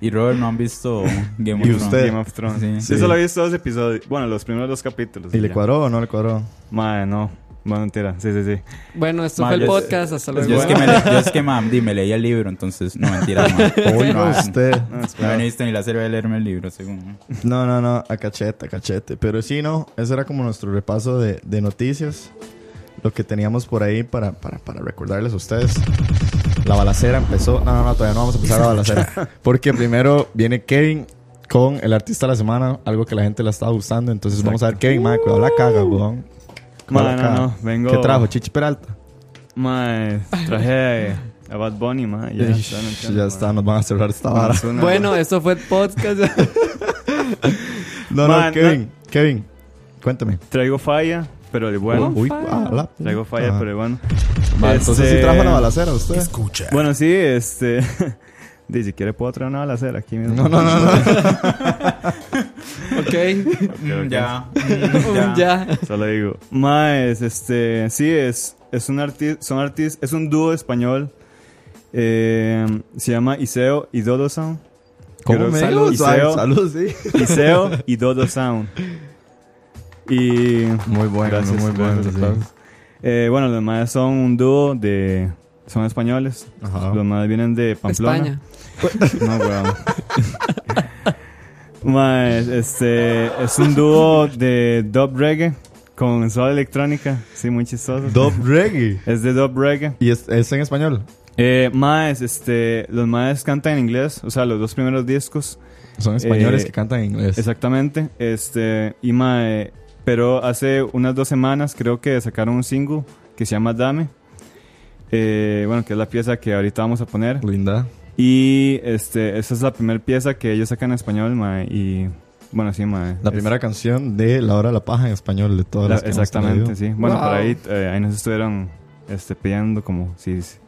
[0.06, 1.02] y Robert no han visto
[1.38, 1.82] Game of ¿Y Thrones.
[1.82, 2.06] usted?
[2.08, 2.60] Game of Thrones.
[2.60, 2.74] Sí.
[2.80, 2.98] Sí, Sí.
[3.00, 4.06] solo he visto dos episodios.
[4.08, 5.32] Bueno, los primeros dos capítulos.
[5.34, 5.54] ¿Y le ya.
[5.54, 6.42] cuadró o no le cuadró?
[6.70, 7.30] Madre, no.
[7.64, 8.14] Bueno, mentira.
[8.18, 8.60] Sí, sí, sí.
[8.94, 10.12] Bueno, esto Ma, fue el podcast.
[10.12, 10.48] Hasta luego.
[10.48, 13.10] Yo es que me, yo es que, ma, di, me leía el libro, entonces, no,
[13.10, 13.72] mentira, ma.
[13.96, 14.72] Oiga Ma, usted.
[14.90, 17.16] No, No he visto ni la serie de leerme el libro, según.
[17.44, 19.16] No, no, no, a cachete, a cachete.
[19.16, 22.30] Pero sí, no, ese era como nuestro repaso de, de noticias.
[23.02, 25.74] Lo que teníamos por ahí para, para, para recordarles a ustedes.
[26.64, 27.60] La balacera empezó.
[27.64, 29.28] No, no, no, todavía no vamos a empezar la balacera.
[29.42, 31.06] Porque primero viene Kevin
[31.50, 34.12] con el artista de la semana, algo que la gente le está gustando.
[34.12, 36.24] Entonces vamos a ver, Kevin, madre, cuidado la caga, weón.
[36.88, 38.26] Ma, no, no, vengo- ¿Qué trajo?
[38.26, 38.88] Chichi Peralta.
[39.54, 41.14] Mae, traje
[41.50, 42.30] a Bad Bunny, ma.
[42.32, 43.28] Ya, Ish, está, no entiendo, ya ma.
[43.28, 44.54] está, nos van a cerrar esta vara.
[44.80, 46.20] Bueno, esto fue el podcast.
[48.10, 49.44] No, Man, no, Kevin, Kevin,
[50.02, 50.38] cuéntame.
[50.50, 52.12] Traigo falla, pero de bueno.
[52.14, 52.66] Uy, falla.
[52.66, 53.98] a la Traigo falla, pero de bueno.
[54.56, 56.16] Entonces sí Este- trajo la balacera usted.
[56.16, 56.66] Escucha.
[56.72, 57.80] Bueno, sí, este.
[58.68, 60.34] Di, si quiere puedo traer una balacera aquí mismo.
[60.34, 60.90] No, no, no, no.
[62.98, 63.06] ok.
[63.06, 64.08] ok.
[64.08, 64.48] Ya.
[64.54, 65.66] Un ya.
[65.86, 66.36] Solo digo.
[66.50, 67.88] Más, este.
[67.90, 69.42] Sí, es, es un artista.
[69.42, 69.98] Son artistas.
[70.02, 71.10] Es un dúo español.
[71.92, 74.58] eh, se llama Iseo y Dodo Sound.
[75.24, 76.34] ¿Cómo me Salud, Iseo.
[76.34, 76.94] Salud, sí.
[77.22, 78.68] Iseo y Dodo Sound.
[80.08, 80.66] Y.
[80.86, 82.02] Muy bueno, Gracias, muy bueno.
[82.02, 82.48] gracias, sí.
[83.04, 85.30] Eh, bueno, los demás son un dúo de.
[85.66, 86.48] Son españoles.
[86.60, 86.88] Ajá.
[86.88, 88.16] Los demás vienen de Pamplona.
[88.16, 88.40] España.
[89.20, 89.66] No, weón.
[91.84, 93.26] Más, este.
[93.42, 95.52] Es un dúo de dub reggae
[95.94, 97.18] con soul electrónica.
[97.34, 98.08] Sí, muy chistoso.
[98.10, 99.00] Dub reggae.
[99.06, 99.94] Es de dub reggae.
[100.00, 101.02] ¿Y es, es en español?
[101.36, 102.86] Eh, más, este.
[102.88, 104.20] Los más cantan en inglés.
[104.24, 105.58] O sea, los dos primeros discos.
[105.98, 107.38] Son españoles Eh, que cantan en inglés.
[107.38, 108.08] Exactamente.
[108.18, 108.94] Este.
[109.02, 109.72] Y mae,
[110.04, 113.04] pero hace unas dos semanas creo que sacaron un single
[113.36, 114.08] que se llama Dame.
[115.10, 117.44] Eh, bueno, que es la pieza que ahorita vamos a poner.
[117.44, 117.86] Linda.
[118.16, 121.64] Y este, esa es la primera pieza que ellos sacan en español, mae.
[121.64, 122.08] Y
[122.52, 123.16] bueno, sí, mae.
[123.22, 125.94] La Es- primera canción de La Hora de la Paja en español de todas la-
[125.96, 126.88] las que exactamente, sí.
[126.96, 127.24] Bueno, Wow.
[127.24, 128.68] por ahí, eh, ahí nos estuvieron
[129.08, 130.58] este, pidiendo como si si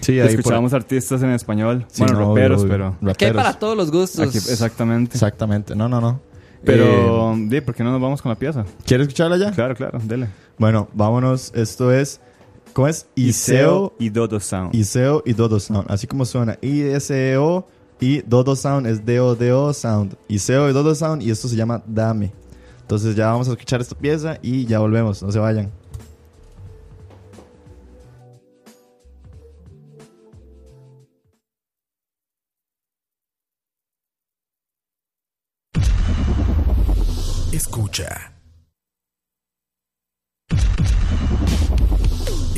[0.00, 1.84] Sí, ahí por- escuchábamos artistas en español.
[1.88, 3.14] Sí, bueno, no, raperos, obvio, pero.
[3.16, 4.28] Que hay para todos los gustos.
[4.28, 5.12] Aquí, exactamente.
[5.14, 5.76] Exactamente.
[5.76, 6.20] No, no, no.
[6.64, 8.64] Pero, Eh, di, ¿por qué no nos vamos con la pieza?
[8.86, 9.52] ¿Quieres escucharla ya?
[9.52, 10.28] Claro, claro, dele.
[10.58, 11.52] Bueno, vámonos.
[11.54, 12.20] Esto es...
[12.74, 13.06] ¿Cómo es?
[13.14, 14.74] Iseo, y Dodo Sound.
[14.74, 15.86] Iseo y Dodo Sound.
[15.88, 16.58] Así como suena.
[16.60, 17.68] I-S-E-O
[18.00, 20.16] y Dodo Sound es D-O-D-O Sound.
[20.26, 22.32] Iseo y Dodo Sound y esto se llama Dame.
[22.80, 25.22] Entonces ya vamos a escuchar esta pieza y ya volvemos.
[25.22, 25.70] No se vayan.
[37.52, 38.33] Escucha.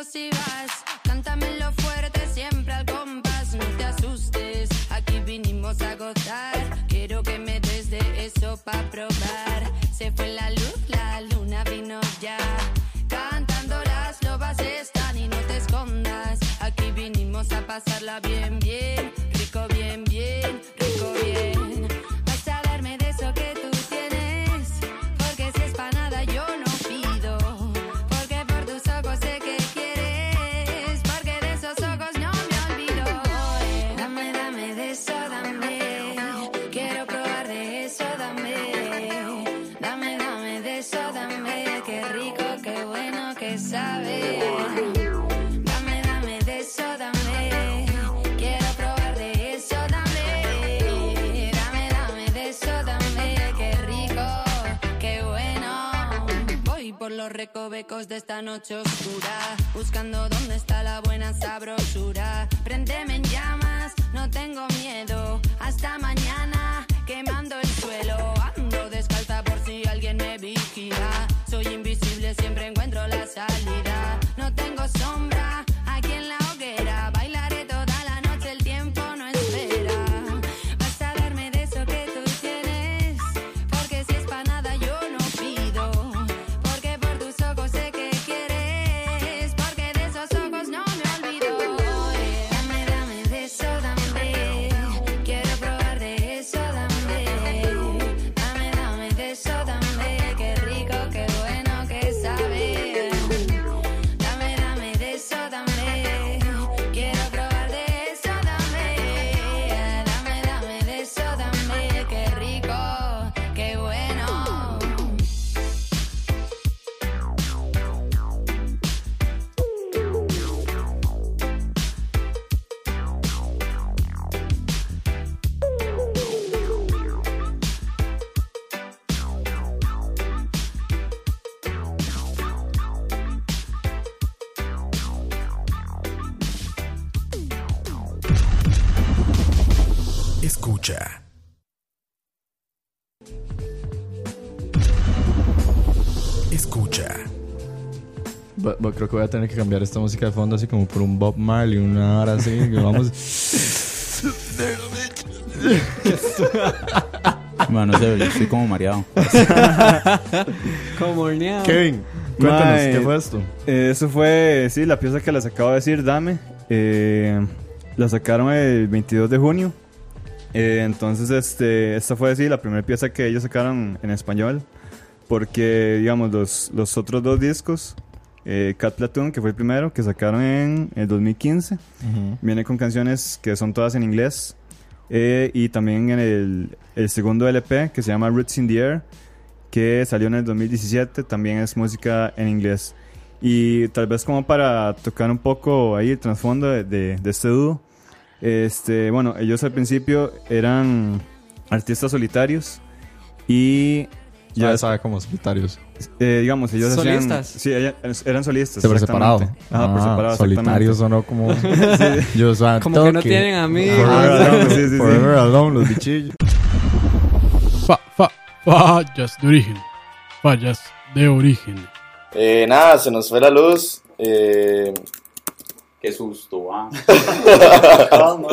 [0.00, 0.84] eso sí vas.
[1.04, 3.54] Cántamelo fuerte, siempre al compás.
[3.54, 6.86] No te asustes, aquí vinimos a gozar.
[6.88, 9.62] Quiero que me des de eso pa' probar.
[9.92, 12.38] Se fue la luz, la luna vino ya.
[13.08, 16.38] Cantando las lobas están y no te escondas.
[16.60, 18.49] Aquí vinimos a pasarla bien.
[58.08, 59.56] De esta noche oscura.
[59.74, 62.48] Buscando dónde está la buena sabrosura.
[62.64, 65.40] Prendeme en llamas, no tengo miedo.
[65.58, 68.34] Hasta mañana, quemando el suelo.
[68.56, 71.26] Ando descalza por si alguien me vigila.
[71.48, 73.99] Soy invisible, siempre encuentro la salida.
[148.80, 151.18] Creo que voy a tener que cambiar esta música de fondo así como por un
[151.18, 152.50] Bob Marley, una hora así.
[152.50, 153.12] que vamos.
[157.68, 159.04] Bueno, no sé, yo estoy como mareado.
[160.98, 161.64] Como horneado.
[161.64, 162.02] Kevin,
[162.38, 162.92] cuéntanos, Mae.
[162.92, 163.42] ¿qué fue esto?
[163.66, 166.38] Eh, eso fue, sí, la pieza que les acabo de decir, Dame.
[166.68, 167.46] Eh,
[167.96, 169.72] la sacaron el 22 de junio.
[170.52, 174.62] Eh, entonces, este, esta fue, sí, la primera pieza que ellos sacaron en español.
[175.28, 177.94] Porque, digamos, los, los otros dos discos,
[178.44, 181.78] eh, Cat Platoon, que fue el primero, que sacaron en el 2015,
[182.42, 184.56] viene con canciones que son todas en inglés.
[185.12, 189.02] Eh, y también en el, el segundo LP, que se llama Roots in the Air,
[189.70, 192.94] que salió en el 2017, también es música en inglés.
[193.42, 197.48] Y tal vez como para tocar un poco ahí el trasfondo de, de- de este
[197.48, 197.80] dúo.
[198.40, 201.20] Este, bueno, ellos al principio eran
[201.70, 202.80] artistas solitarios
[203.48, 204.08] y
[204.54, 205.78] Ya ya, sabe como solitarios.
[206.18, 207.46] eh, digamos, ellos hacían- ¿Solistas?
[207.46, 208.84] sí, ella- eran solistas.
[208.84, 209.36] Por separado.
[209.42, 209.74] exactamente.
[209.74, 210.36] Ajá, por Ah, separado.
[210.36, 211.54] Solitarios sonó como.
[212.34, 213.96] Yo, o sea, Como que no tienen amigos.
[213.96, 214.96] Forever alone, sí, sí, sí.
[214.96, 216.34] Forever alone, los bichillos.
[217.86, 218.30] Fa, fa,
[218.64, 219.76] fallas de origen.
[220.42, 220.80] Fallas
[221.14, 221.86] de origen.
[222.32, 224.02] Eh, nada, se nos fue la luz.
[224.18, 224.92] Eh,
[226.02, 226.88] Qué susto, ah.
[228.10, 228.48] calma.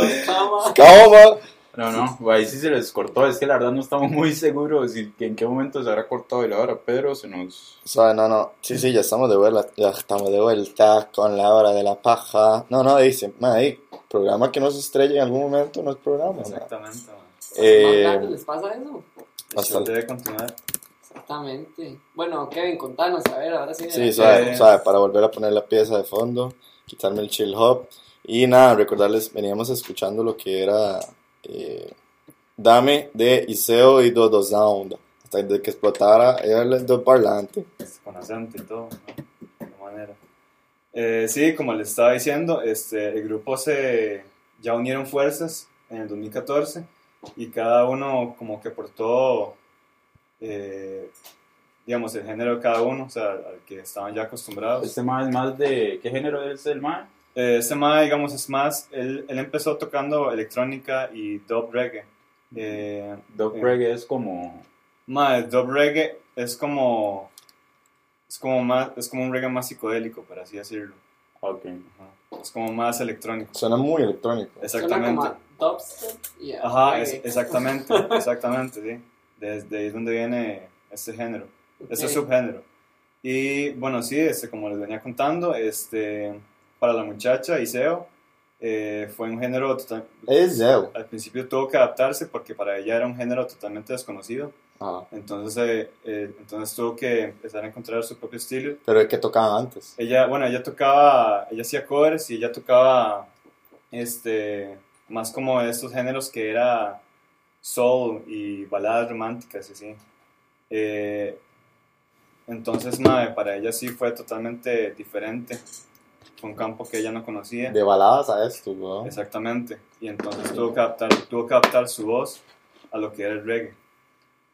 [1.78, 3.28] No, no, ahí sí se les cortó.
[3.28, 6.44] Es que la verdad no estamos muy seguros si, en qué momento se habrá cortado
[6.44, 6.76] y la hora.
[6.76, 7.78] Pedro se nos.
[7.86, 8.54] O sea, no, no.
[8.62, 9.68] Sí, sí, ya estamos de vuelta.
[9.78, 12.66] Ya estamos de vuelta con la hora de la paja.
[12.72, 15.98] No, no, dice, man, ahí, programa que no se estrella en algún momento no es
[15.98, 16.34] programa.
[16.34, 16.46] man.
[16.48, 17.12] Exactamente.
[17.58, 19.04] Eh, ¿Les pasa eso?
[19.56, 19.92] bastante.
[19.92, 20.56] Debe continuar.
[21.00, 22.00] Exactamente.
[22.16, 23.88] Bueno, Kevin, contanos, a ver, ahora sí.
[23.92, 26.56] Sí, suave, suave, para volver a poner la pieza de fondo,
[26.88, 27.88] quitarme el chill hop.
[28.24, 31.00] Y nada, recordarles, veníamos escuchando lo que era
[31.48, 31.92] eh,
[32.56, 34.98] Dame de Iseo y Dodo Sound.
[35.24, 37.66] Hasta que explotara el do parlante.
[38.04, 39.66] con acento y todo, ¿no?
[39.66, 40.14] De manera.
[40.94, 44.24] Eh, sí, como les estaba diciendo, este, el grupo se
[44.62, 46.86] ya unieron fuerzas en el 2014
[47.36, 49.56] y cada uno como que aportó,
[50.40, 51.12] eh,
[51.86, 54.86] digamos, el género de cada uno, o sea, al que estaban ya acostumbrados.
[54.86, 56.00] Este más, más de.
[56.02, 57.08] ¿Qué género es el más?
[57.39, 62.04] Eh, este ma, digamos, es más, él, él empezó tocando electrónica y dub reggae.
[62.56, 64.63] Eh, Dog eh, Reggae es como.
[65.06, 67.30] Ma, el dub reggae es como
[68.28, 70.95] es como más es como un reggae más psicodélico, por así decirlo.
[71.41, 71.65] Ok.
[71.65, 72.39] Ajá.
[72.41, 73.54] Es como más electrónico.
[73.54, 74.52] Suena muy electrónico.
[74.62, 75.21] Exactamente.
[75.21, 79.04] Suena como a dubstep y Ajá, es- exactamente, exactamente, sí.
[79.39, 81.45] Desde ahí es donde viene este género,
[81.89, 82.12] este Ok.
[82.12, 82.63] subgénero.
[83.21, 86.34] Y bueno, sí, este, como les venía contando, este,
[86.80, 88.08] para la muchacha, Iseo,
[88.60, 90.92] eh, fue un género total, Es Zeo.
[90.96, 94.52] al principio tuvo que adaptarse porque para ella era un género totalmente desconocido.
[94.80, 95.08] Ajá.
[95.12, 98.78] Entonces, eh, eh, entonces tuvo que empezar a encontrar su propio estilo.
[98.86, 99.94] Pero es que tocaban antes.
[99.98, 103.28] Ella, bueno, ella tocaba, ella hacía covers y ella tocaba,
[103.92, 104.78] este,
[105.10, 107.02] más como estos géneros que era
[107.62, 109.96] soul y baladas románticas y así.
[110.70, 111.40] Eh,
[112.48, 115.60] entonces, madre, para ella sí fue totalmente diferente.
[116.39, 117.71] Fue un campo que ella no conocía.
[117.71, 119.06] De baladas a esto, ¿no?
[119.06, 119.78] Exactamente.
[120.00, 122.41] Y entonces tuvo que adaptar, tuvo que adaptar su voz
[122.91, 123.73] a lo que era el reggae.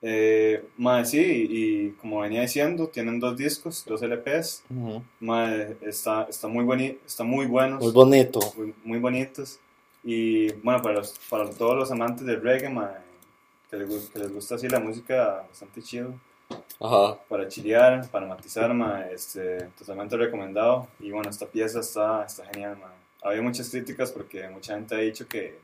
[0.05, 4.63] Eh, mae, sí, y como venía diciendo, tienen dos discos, dos LPs.
[4.69, 5.01] Ujú.
[5.21, 8.39] Mae, está, está, muy boni está muy buenos, Muy bonito.
[8.57, 9.59] muy, muy bonitos.
[10.03, 12.95] Y bueno, para, los, para todos los amantes del reggae, mae,
[13.69, 16.13] que, les, que les gusta así la música bastante chido,
[16.79, 17.17] Ajá.
[17.29, 20.87] para chilear, para matizar, mae, este, totalmente recomendado.
[20.99, 22.77] Y bueno, esta pieza está, está genial.
[22.77, 22.91] mae.
[23.23, 25.59] Había muchas críticas porque mucha gente ha dicho que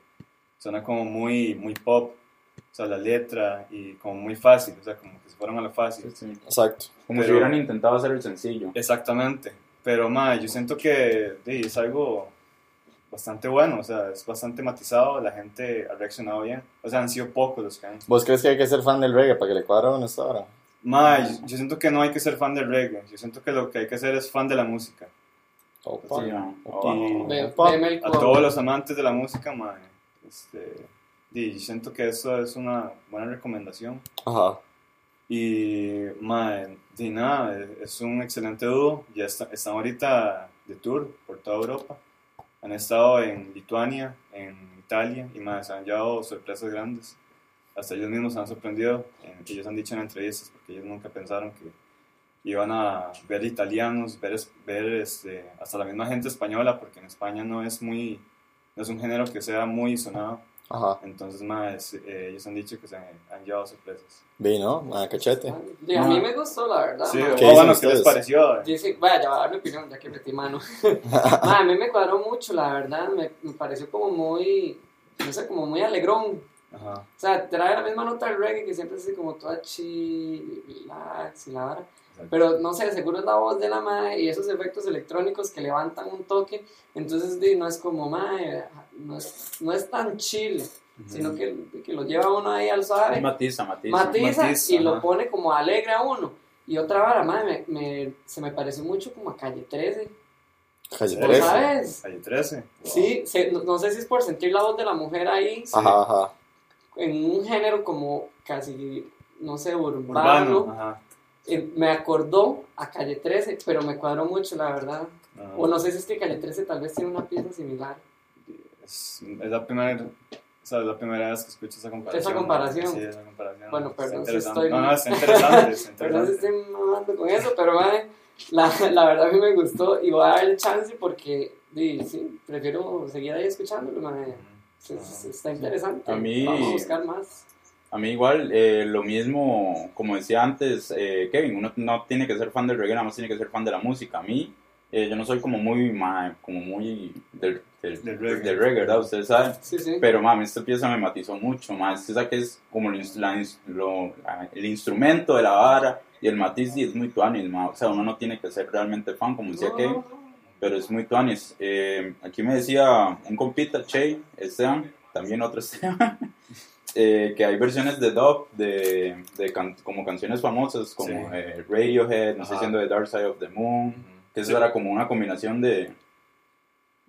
[0.58, 2.14] suena como muy, muy pop,
[2.58, 5.62] o sea, la letra y como muy fácil, o sea, como que se fueron a
[5.62, 6.12] lo fácil.
[6.16, 6.40] Sí, sí.
[6.46, 6.86] Exacto.
[7.08, 8.72] Como si Pero- hubieran intentado hacer el sencillo.
[8.74, 9.52] Exactamente,
[9.84, 12.30] pero mae, yo siento que di, es algo
[13.12, 17.10] bastante bueno, o sea, es bastante matizado, la gente ha reaccionado bien, o sea, han
[17.10, 18.00] sido pocos los que han...
[18.08, 20.24] ¿Vos crees que hay que ser fan del reggae para que le cuadre en esta
[20.24, 20.46] hora?
[20.84, 23.70] Mae, yo, siento que no hay que ser fan del reggae, yo siento que lo
[23.70, 25.08] que hay que ser es fan de la música.
[25.84, 26.24] Opa.
[26.24, 26.32] Sí.
[26.64, 26.96] Opa.
[26.96, 27.74] Y Opa.
[28.08, 29.80] a todos los amantes de la música, mae,
[30.28, 30.86] este,
[31.32, 34.00] yo siento que eso es una buena recomendación.
[34.26, 34.60] Ajá.
[35.28, 39.06] Y, mae, di nada, es un excelente dúo.
[39.14, 41.98] Ya está- están ahorita de tour por toda Europa.
[42.62, 47.16] Han estado en Lituania, en Italia, y más, han llevado sorpresas grandes.
[47.80, 49.06] Hasta ellos mismos se han sorprendido.
[49.24, 51.72] eh, ellos han dicho en entrevistas, porque ellos nunca pensaron que
[52.44, 57.44] iban a ver italianos, ver, ver este, hasta la misma gente española, porque en España
[57.44, 58.20] no es muy,
[58.76, 60.42] no es un género que sea muy sonado.
[60.72, 61.00] Ajá.
[61.04, 64.24] Entonces, más, eh, ellos han dicho que se han, han llevado sorpresas.
[64.38, 64.88] Vi, ¿no?
[64.94, 65.52] Ah, cachete.
[65.88, 67.06] Y a mí me gustó, la verdad.
[67.08, 68.62] Sí, ¿Qué bueno, dicen ¿qué les pareció?
[68.62, 70.60] Dice, vaya, ya voy a dar mi opinión, ya que metí mano.
[71.44, 73.10] Ma, a mí me cuadró mucho, la verdad.
[73.10, 74.80] Me, me pareció como muy,
[75.26, 76.40] no sé, como muy alegrón.
[76.74, 76.94] Ajá.
[76.94, 80.64] O sea, trae la misma nota del reggae que siempre es así como toda chill,
[80.68, 81.84] relax y la vara.
[82.30, 85.62] Pero no sé, seguro es la voz de la madre y esos efectos electrónicos que
[85.62, 86.66] levantan un toque.
[86.94, 88.66] Entonces, di, no es como, madre,
[88.98, 90.62] no es, no es tan chill,
[91.08, 91.56] sino que,
[91.86, 93.96] que lo lleva uno ahí al suave Matiza, matiza.
[93.96, 96.34] matiza, matiza, y lo pone como alegre a uno.
[96.68, 100.10] Y otra vara, madre, me, me- se me pareció mucho como a Calle 13.
[100.98, 101.22] Calle Sí.
[101.22, 101.42] ¿Lo 13.
[101.42, 102.00] sabes?
[102.02, 102.64] Calle 13.
[102.84, 105.64] Sí, se- no, no sé si es por sentir la voz de la mujer ahí,
[105.72, 106.34] Ajá, ajá.
[107.00, 109.10] En un género como casi,
[109.40, 110.10] no sé, urbano.
[110.60, 110.98] Urbano.
[111.48, 115.08] Eh, me acordó a Calle 13, pero me cuadró mucho, la verdad.
[115.38, 115.54] Ajá.
[115.58, 117.96] O no sé si es que Calle 13 tal vez tiene una pieza similar.
[118.84, 122.22] Es, es la primera, o sea, es la primera vez que escucho esa comparación.
[122.32, 122.88] Esa comparación.
[122.88, 123.72] Sí, esa comparación.
[123.72, 124.60] Bueno, perdón si interesante.
[124.60, 125.72] estoy- No, no, está interesante.
[125.72, 126.60] Está Perdón si interesante.
[126.62, 128.08] estoy mamando con eso, pero madre,
[128.52, 132.40] la, la verdad a mí me gustó y voy a darle chance porque di, sí,
[132.46, 134.02] prefiero seguir ahí escuchándolo.
[134.02, 134.36] madre.
[134.80, 136.12] Es- es- Está interesante.
[136.12, 137.46] A mí- Vamos a buscar más.
[137.92, 142.38] A mí igual, eh, lo mismo, como decía antes eh, Kevin, uno no tiene que
[142.38, 144.20] ser fan del reggae, nada más tiene que ser fan de la música.
[144.20, 144.54] A mí,
[144.92, 148.44] eh, yo no soy como muy, ma, como muy del, del, Del reggae.
[148.44, 149.00] del reggae, ¿verdad?
[149.00, 149.54] Ustedes saben.
[149.62, 149.96] Sí, sí.
[150.00, 152.08] Pero, mami, esta pieza me matizó mucho, más.
[152.10, 156.36] Esa que es como el, la lo- la- el instrumento de la vara y el
[156.36, 157.52] matiz y es muy tuanis.
[157.54, 160.29] O sea, uno no tiene que ser realmente fan, como decía No, Kevin, no,
[160.60, 161.56] pero es muy tuanis.
[161.60, 166.18] Eh, aquí me decía un compita, Che, Esteban, también otro Esteban,
[166.96, 171.16] eh, que hay versiones de dub de, de can- como canciones famosas como Sí.
[171.34, 173.94] eh, Radiohead, no sé, siendo The Dark Side of the Moon,
[174.34, 174.56] que eso Sí.
[174.58, 175.92] era como una combinación de...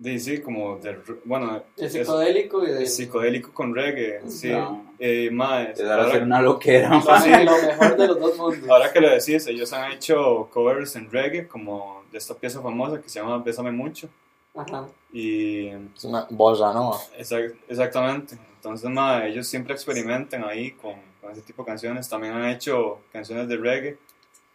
[0.03, 2.83] Sí, sí, como del, bueno, es- psicodélico y de...
[2.83, 4.21] es psicodélico con reggae.
[4.27, 4.49] Sí.
[4.49, 4.93] No.
[4.97, 5.35] Eh, de
[5.83, 6.89] dar a ahora- hacer una loquera.
[6.89, 7.21] lo, ma.
[7.21, 7.29] Sí.
[7.29, 8.67] lo mejor de los dos mundos.
[8.69, 13.01] Ahora que lo decís, ellos han hecho covers en reggae, como de esta pieza famosa
[13.01, 14.09] que se llama Bésame Mucho.
[14.55, 14.87] Ajá.
[15.13, 16.97] Y Es una bossa nova.
[17.17, 18.37] exac- exactamente.
[18.55, 22.07] Entonces, ma, ellos siempre experimentan ahí con, con ese tipo de canciones.
[22.09, 23.97] También han hecho canciones de reggae.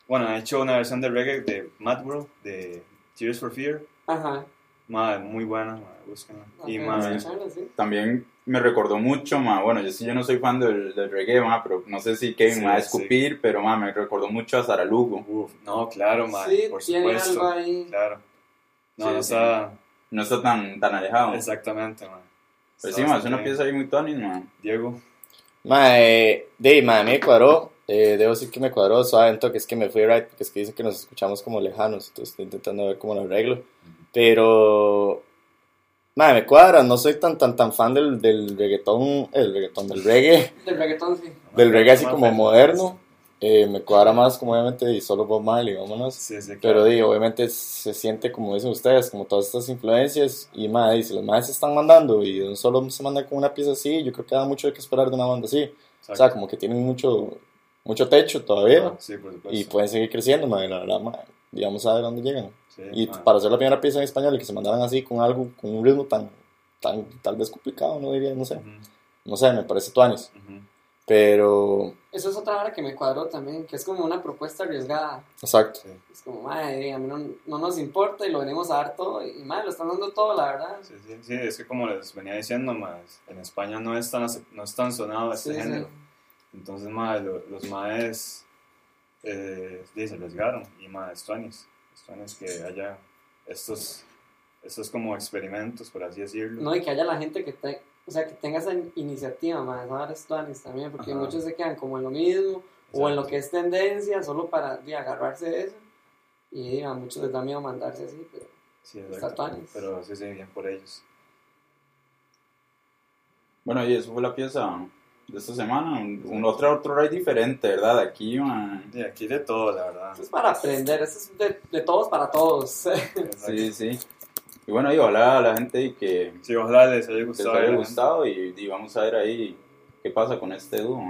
[0.07, 2.82] Bueno, han hecho una versión de reggae de Mad World, de
[3.18, 3.82] Tears for Fear.
[4.07, 4.44] Ajá.
[4.88, 6.44] Ma, muy buena, ma, búsquenla.
[6.66, 7.26] Y, ma, sí.
[7.74, 11.40] También me recordó mucho, ma, bueno, yo sí yo no soy fan del, del reggae,
[11.40, 12.86] ma, pero no sé si Kevin Sí, me va a sí.
[12.86, 15.24] escupir, pero ma, me recordó mucho a Saralugo.
[15.28, 17.42] uf, no, claro, ma, Sí, por tiene supuesto.
[17.47, 17.86] algo ahí.
[17.88, 18.20] Claro.
[18.97, 19.32] No, Sí, no sí.
[19.34, 19.72] está
[20.11, 21.34] No está tan, tan alejado.
[21.34, 22.20] exactamente, man.
[22.80, 24.30] Pues Está sí, man, es una pieza ahí muy tonis, man.
[24.32, 24.51] bien.
[24.62, 25.01] Diego.
[25.64, 27.72] Mae, de mae, me cuadró.
[27.88, 30.42] Eh, debo decir que me cuadró suave en toque, es que me fui right, porque
[30.42, 33.62] es que dice que nos escuchamos como lejanos, entonces estoy intentando ver cómo lo arreglo.
[34.12, 35.22] Pero,
[36.16, 40.02] mae, me cuadra, no soy tan tan tan fan del, del reggaetón, el reggaetón, del
[40.02, 41.32] reggae, Del reggaetón, sí.
[41.54, 42.98] del reggae así como moderno.
[43.38, 46.14] Eh, me cuadra más como obviamente y solo Bob Marley, vámonos.
[46.14, 46.84] Sí, sí, Pero claro.
[46.84, 51.22] di, obviamente se siente como dicen ustedes, como todas estas influencias y mae, si los
[51.22, 54.10] maes se están mandando y de un solo se mandan con una pieza así, yo
[54.10, 55.70] creo que da mucho de que esperar de una banda así.
[56.08, 57.28] O sea, como que tienen mucho
[57.84, 59.50] mucho techo todavía Sí, por supuesto.
[59.60, 61.20] y pueden seguir creciendo, mae, la verdad, mae,
[61.57, 62.50] digamos a ver dónde llegan.
[62.68, 63.24] Sí, Y man.
[63.24, 65.74] para hacer la primera pieza en español y que se mandaran así con algo, con
[65.74, 66.30] un ritmo tan,
[66.80, 68.57] tan tal vez complicado, no diría, no sé.
[68.57, 68.68] Ujú,
[69.24, 70.30] No sé, me parece tuanis.
[70.34, 70.61] ujú.
[71.07, 75.22] Pero, Eso es otra hora que me cuadró también, que es como una propuesta arriesgada.
[75.40, 75.80] exacto.
[76.12, 79.24] Es como, madre, a mí no, no nos importa y lo venimos a dar todo.
[79.24, 80.76] Y, madre, lo están dando todo, la verdad.
[80.82, 84.26] Sí, sí, sí, es que como les venía diciendo, más en España no es tan,
[84.52, 85.62] no es tan sonado este Sí, sí.
[85.62, 85.88] género.
[86.52, 88.44] Entonces, más los maes
[89.27, 91.66] eh, se arriesgaron y más Stuanis.
[91.97, 92.97] Stuanis que haya
[93.47, 94.05] estos,
[94.62, 96.62] estos como experimentos, por así decirlo.
[96.62, 99.91] No, y que haya la gente que, te, o sea, que tenga esa iniciativa, más
[99.91, 101.20] ahora estuanes también, porque Ajá.
[101.20, 102.62] muchos se quedan como en lo mismo,
[102.93, 103.31] o en lo Exacto.
[103.31, 105.77] que es tendencia, solo para di, agarrarse de eso.
[106.53, 108.47] Y a muchos les da miedo mandarse así, pero
[108.83, 109.35] Sí, exacto.
[109.35, 109.70] tuanis.
[109.72, 111.03] Pero sí, sí, bien por ellos.
[113.64, 114.87] Bueno, y eso fue la pieza
[115.29, 116.01] de esta semana.
[116.01, 117.99] Un, un otro, otro raid diferente, ¿verdad?
[117.99, 118.85] Aquí, man.
[118.95, 120.12] Y aquí de todo, la verdad.
[120.14, 122.89] eso es para aprender, eso es de, de todos para todos.
[123.47, 123.99] Sí, sí.
[124.66, 127.27] Y bueno, y ojalá a la gente y que, Sí, ojalá les haya que les
[127.29, 127.53] gustado.
[127.57, 129.57] haya gustado y, y vamos a ver ahí
[130.03, 131.03] qué pasa con este dúo.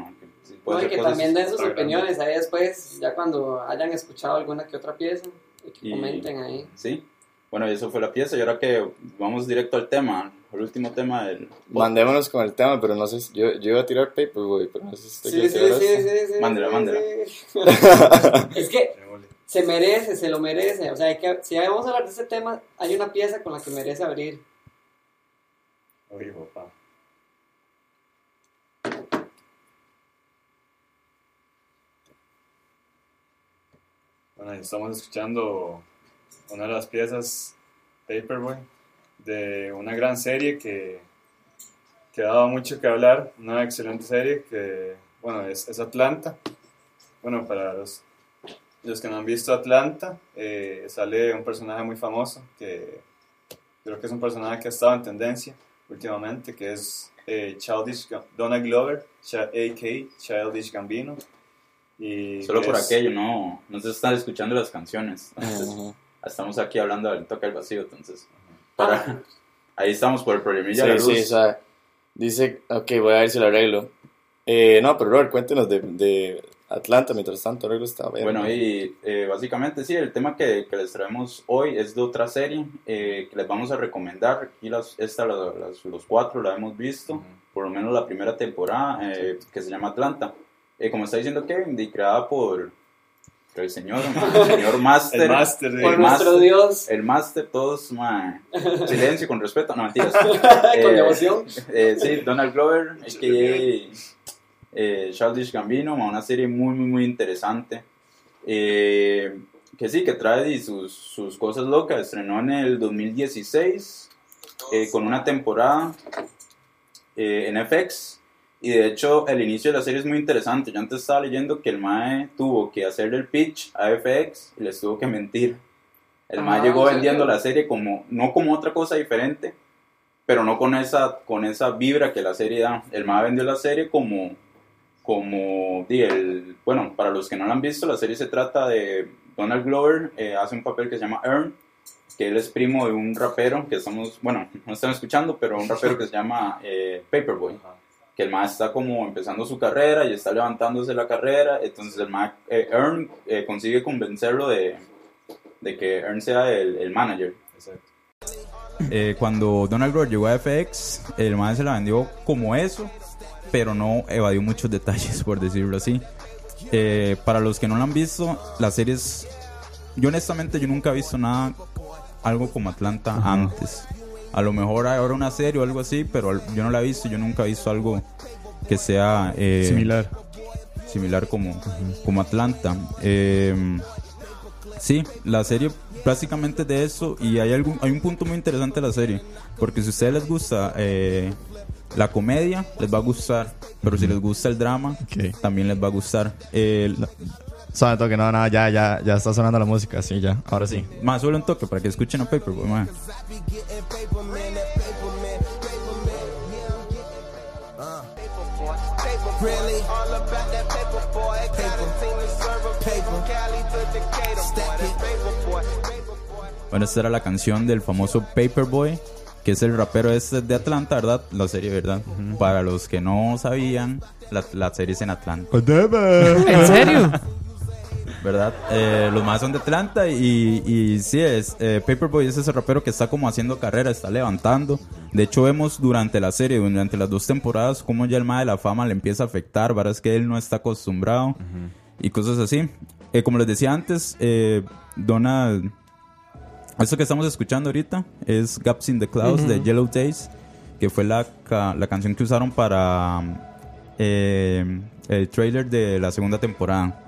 [0.43, 1.83] si puede No, y que también den sus otra grande.
[1.83, 5.25] opiniones ahí después, ya cuando hayan escuchado alguna que otra pieza,
[5.67, 6.67] y que Y- comenten ahí.
[6.75, 7.03] Sí.
[7.51, 8.37] Bueno, y eso fue la pieza.
[8.37, 8.87] Y ahora que
[9.19, 11.49] vamos directo al tema, el último tema del.
[11.69, 14.85] Mandémonos con el tema, pero no sé si yo, yo iba a tirar Paperboy, pero
[14.85, 16.41] no sé si usted Sí, quiere sí, sí, sí, sí.
[16.41, 17.01] Mándela, sí, mándela.
[17.27, 17.59] sí.
[18.61, 18.91] es que
[19.47, 20.91] se merece, se lo merece.
[20.91, 23.53] O sea, hay que, si vamos a hablar de este tema, hay una pieza con
[23.53, 24.41] la que merece abrir.
[26.11, 26.73] Uy, papá.
[34.37, 35.83] Bueno, estamos escuchando
[36.51, 37.55] una de las piezas
[38.07, 38.57] Paperboy
[39.27, 41.01] de una gran serie que,
[42.13, 46.37] que ha dado mucho que hablar, una excelente serie que, bueno, es, es Atlanta.
[47.23, 48.03] Bueno, para los,
[48.85, 53.01] los que no han visto Atlanta, eh, sale un personaje muy famoso que
[53.85, 55.55] creo que es un personaje que ha estado en tendencia
[55.89, 59.73] últimamente, que es eh, Childish Donald Glover, a.k.a.
[60.19, 61.17] Childish Gambino.
[61.99, 65.33] Y Solo por es- aquello, no, no se están escuchando las canciones.
[65.37, 68.29] Entonces, estamos aquí hablando del toque al vacío, entonces.
[68.77, 69.23] Para-
[69.77, 71.05] ahí estamos por el problemilla Sí, de la luz.
[71.05, 71.61] sí, o sea,
[72.15, 73.89] dice, ok, voy a ver si lo arreglo.
[74.47, 78.25] Eh, no, pero Robert, cuéntenos de, de Atlanta, mientras tanto arreglo está bien.
[78.25, 82.29] Bueno, y eh, básicamente sí, el tema que, que les traemos hoy es de otra
[82.29, 84.51] serie eh, que les vamos a recomendar.
[84.57, 87.23] Aquí las, esta, la- las- los cuatro la hemos visto,
[87.53, 89.01] por lo menos la primera temporada,
[89.53, 90.33] que se llama Atlanta.
[90.91, 92.71] Como está diciendo Kevin, y creada por
[93.65, 94.01] el señor,
[94.35, 95.21] el señor Master.
[95.23, 95.71] El máster.
[95.81, 96.01] Por El nuestro
[96.33, 96.41] máster.
[96.41, 98.41] Dios, El Master, todos, ma,
[98.87, 100.13] silencio, con respeto, no mentiras.
[100.17, 100.31] con
[100.75, 101.45] Eh, devoción.
[101.73, 103.93] eh, sí, Donald Glover, a.k.a.
[104.79, 107.83] Eh, Childish Gambino, ma, una serie muy, muy, muy interesante.
[108.47, 109.39] Eh,
[109.79, 112.01] que sí, que trae sus, sus cosas locas.
[112.01, 114.11] Estrenó en el 2016
[114.73, 115.93] eh, con una temporada
[117.17, 118.21] eh, en FX.
[118.61, 120.73] Y de hecho, el inicio de la serie es muy interesante.
[120.73, 124.63] Yo antes estaba leyendo que el Mae tuvo que hacerle el pitch a FX y
[124.65, 125.57] les tuvo que mentir.
[126.29, 126.97] El Mae Ah, llegó ¿en serio?
[126.97, 129.55] vendiendo la serie como, no como otra cosa diferente,
[130.25, 132.83] pero no con esa, con esa vibra que la serie da.
[132.91, 134.35] El Mae vendió la serie como,
[135.03, 138.67] como, di, el, bueno, para los que no la han visto, la serie se trata
[138.69, 141.55] de Donald Glover, eh, hace un papel que se llama Earn,
[142.19, 145.69] que él es primo de un rapero que estamos, bueno, no están escuchando, pero un
[145.69, 147.76] rapero que se llama eh, Paperboy Ajá.
[148.17, 152.09] Que el MAE está como empezando su carrera y está levantándose la carrera, entonces el
[152.09, 154.77] MAE, eh, Earn eh, consigue convencerlo de,
[155.61, 157.35] de que Earn sea el, el manager.
[158.91, 162.91] Eh, cuando Donald Glover llegó a FX, el MAE se la vendió como eso,
[163.53, 166.01] pero no evadió muchos detalles, por decirlo así.
[166.73, 169.29] Eh, para los que no la han visto, la serie es...
[169.95, 171.55] Yo honestamente yo nunca he visto nada,
[172.23, 173.87] algo como Atlanta antes.
[174.37, 176.85] A lo mejor hay ahora una serie o algo así, pero yo no la he
[176.85, 178.01] visto, yo nunca he visto algo
[178.69, 180.09] que sea eh, Similar.
[180.87, 181.61] similar como,
[182.05, 182.77] como Atlanta.
[183.03, 183.79] Eh,
[184.79, 185.71] Sí, la serie
[186.05, 189.23] básicamente de eso y hay algún hay un punto muy interesante de la serie,
[189.59, 191.33] porque si a ustedes les gusta eh,
[191.97, 194.97] la comedia, les va a gustar, pero si les gusta el drama,
[195.41, 196.35] también les va a gustar.
[196.53, 196.97] El,
[197.77, 200.39] Sabe toque, no, no, ya, ya, ya está sonando la música, sí, ya.
[200.47, 200.83] Ahora sí.
[201.03, 202.87] más solo un toque para que escuchen a Paperboy, ma.
[209.43, 209.83] Really?
[209.83, 211.37] All about that paper boy.
[211.53, 213.21] Got a team to serve a paper.
[213.29, 214.41] Cali to Decatur,
[215.45, 215.61] boy.
[215.61, 216.49] That paper boy.
[216.71, 218.99] Bueno, esta era la canción del famoso Paperboy,
[219.45, 221.21] que es el rapero este de Atlanta, ¿verdad?
[221.31, 222.01] La serie, ¿verdad?
[222.39, 224.01] Para los que no sabían,
[224.31, 225.51] la, la serie es en Atlanta.
[225.53, 227.13] ¿En serio?
[228.27, 228.53] ¿verdad?
[228.71, 232.83] Eh, los más son de Atlanta y, y sí, es, eh, Paperboy es ese rapero
[232.83, 234.79] que está como haciendo carrera, está levantando.
[235.13, 238.47] De hecho, vemos durante la serie, durante las dos temporadas, cómo ya el más de
[238.47, 239.93] la fama le empieza a afectar, ¿verdad?
[239.93, 241.37] Es que él no está acostumbrado
[242.01, 242.69] y cosas así.
[243.13, 244.63] Eh, como les decía antes, eh,
[244.97, 245.71] Donald,
[246.79, 250.29] esto que estamos escuchando ahorita es Gaps in the Clouds de Yellow Days,
[250.81, 253.23] que fue la, ca- la canción que usaron para
[253.99, 257.03] eh, el trailer de la segunda temporada.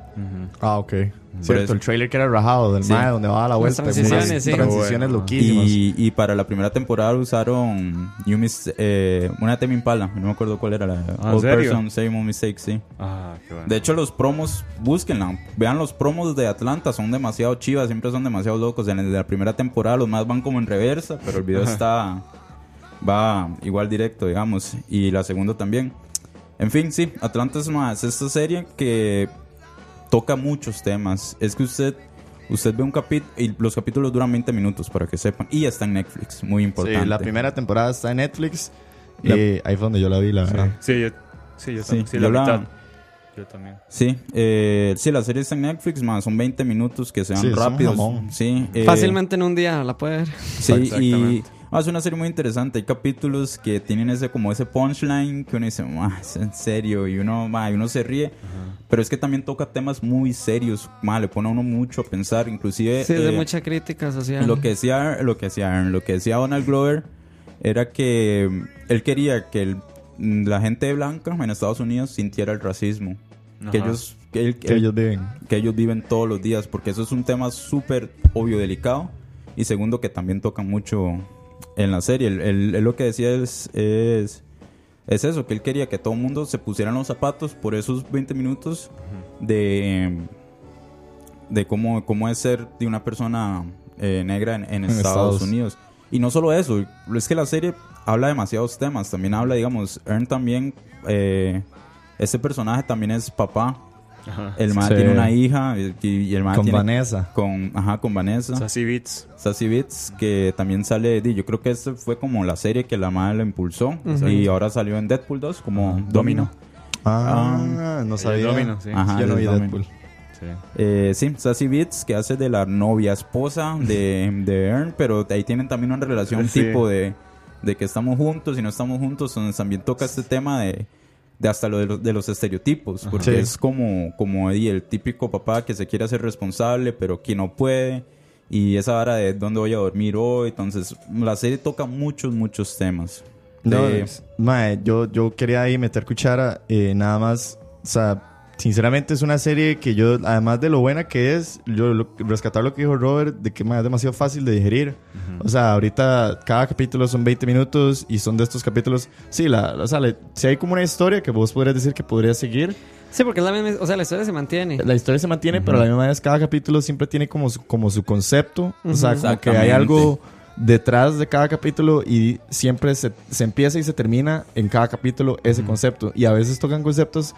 [0.61, 0.93] Ah, ok.
[1.41, 1.73] Cierto, eso.
[1.75, 2.93] el trailer que era rajado del Sí.
[2.93, 3.83] mae donde va a la Las vuelta.
[3.85, 4.53] transiciones, unas sí.
[4.53, 5.19] Transiciones Bueno.
[5.21, 5.65] loquísimas.
[5.69, 10.59] Y, y para la primera temporada usaron eh, una de Tame Impala, no me acuerdo
[10.59, 11.57] cuál era la Ah, ¿en Old serio?
[11.71, 12.81] Person Same Old Mistake, sí.
[12.99, 13.69] Ah, qué bueno.
[13.69, 18.25] De hecho los promos, búsquenla, vean los promos de Atlanta, son demasiado chivas, siempre son
[18.25, 18.89] demasiado locos.
[18.89, 21.63] En el de la primera temporada los más van como en reversa, pero el video
[21.63, 22.21] está
[23.09, 25.93] va igual directo, digamos, y la segunda también.
[26.59, 29.29] En fin, sí, Atlanta es más esta serie que
[30.11, 31.37] toca muchos temas.
[31.41, 31.95] Es que usted
[32.51, 35.85] usted ve un capítulo y los capítulos duran 20 minutos para que sepan y está
[35.85, 37.03] en Netflix, muy importante.
[37.03, 38.73] Sí, la primera temporada está en Netflix.
[39.23, 40.77] La- Y ahí fue donde yo la vi, la verdad.
[40.81, 41.09] Sí, yo,
[41.57, 42.07] sí, yo Sí, también.
[42.07, 42.69] Sí, yo la la- mitad.
[43.37, 43.77] Yo también.
[43.89, 47.43] Sí, eh, sí, la serie está en Netflix, más son 20 minutos que se van
[47.43, 47.97] Sí, es un rápidos.
[48.31, 50.29] Sí, eh, Fácilmente en un día la puede ver.
[50.59, 51.45] Sí, y.
[51.71, 52.79] ah, es una serie muy interesante.
[52.79, 57.07] Hay capítulos que tienen ese como ese punchline que uno dice, "Ma, es en serio,
[57.09, 58.31] y uno, ma, y uno se ríe.
[58.89, 62.05] Pero es que también toca temas muy serios, ma, le pone a uno mucho a
[62.05, 64.47] pensar, inclusive Sí, es de eh, mucha crítica social.
[64.47, 67.05] lo que decía, lo que decía lo que decía Donald Glover
[67.61, 68.63] era que mm,
[68.93, 69.77] él quería que el-
[70.19, 73.17] mm, la gente blanca en Estados Unidos sintiera el racismo.
[73.73, 75.21] Que ellos, que él- Que ellos viven.
[75.49, 79.11] que ellos viven todos los días, porque eso es un tema súper obvio, delicado,
[79.57, 81.19] y segundo que también tocan mucho
[81.77, 82.29] en la serie.
[82.29, 84.43] Él, él- él lo que decía es, es,
[85.07, 88.11] es eso, que él quería que todo el mundo se pusieran los zapatos por esos
[88.11, 88.91] 20 minutos
[89.41, 90.19] de,
[91.51, 93.65] de cómo, cómo es ser de una persona
[93.99, 95.43] eh, negra en, en Estados, Estados.
[95.43, 95.79] Unidos.
[96.11, 96.85] Y no solo eso,
[97.15, 97.75] es que la serie
[98.07, 100.73] habla demasiados temas, también habla, digamos, Ern también,
[101.07, 101.63] eh,
[102.19, 103.79] ese personaje también es papá.
[104.29, 104.55] Ajá.
[104.59, 104.95] El man Sí.
[104.95, 107.31] tiene una hija y, y el man Con tiene- Vanessa.
[107.35, 108.57] Con, ajá, con Vanessa.
[108.57, 109.29] Sassy Beats.
[109.37, 112.97] Sassy Beats, que también sale, di, yo creo que esta fue como la serie que
[112.97, 113.99] la madre lo impulsó.
[114.27, 116.51] Y ahora salió en Deadpool 2 como Domino.
[117.05, 118.47] Ah, no sabía.
[118.47, 118.91] Domino, sí.
[118.95, 119.63] Ajá, Yo no vi Domino.
[119.63, 119.85] Deadpool.
[119.85, 120.47] Sí.
[120.77, 125.43] Eh, sí, Sassy Beats, que hace de la novia esposa de, de Ern, pero ahí
[125.43, 126.61] tienen también una relación Sí.
[126.63, 127.15] tipo de,
[127.63, 130.87] de que estamos juntos y no estamos juntos, donde también toca este tema de,
[131.39, 133.37] de hasta lo de los, de los estereotipos, porque Sí.
[133.37, 138.05] es como, como el típico papá que se quiere hacer responsable, pero que no puede,
[138.51, 142.77] y esa hora de dónde voy a dormir hoy, entonces la serie toca muchos, muchos
[142.77, 143.23] temas.
[143.63, 144.07] No, De-
[144.39, 149.39] mae, yo, yo quería ahí meter cuchara, eh, nada más, o sea, sinceramente es una
[149.39, 152.97] serie que yo, además de lo buena que es, yo lo- rescatar lo que dijo
[152.97, 154.95] Robert, de que es demasiado fácil de digerir.
[155.41, 159.75] O sea, ahorita cada capítulo son 20 minutos y son de estos capítulos, sí, la,
[159.75, 162.77] o sea, le- si hay como una historia que vos podrías decir que podría seguir,
[163.11, 164.77] Sí, porque es la misma, o sea, la historia se mantiene.
[164.85, 167.65] la historia se mantiene, pero a la misma vez cada capítulo siempre tiene como su,
[167.65, 168.75] como su concepto.
[168.85, 170.21] O sea, como que hay algo
[170.57, 175.39] detrás de cada capítulo y siempre se, se empieza y se termina en cada capítulo
[175.43, 176.13] ese concepto.
[176.15, 177.35] Y a veces tocan conceptos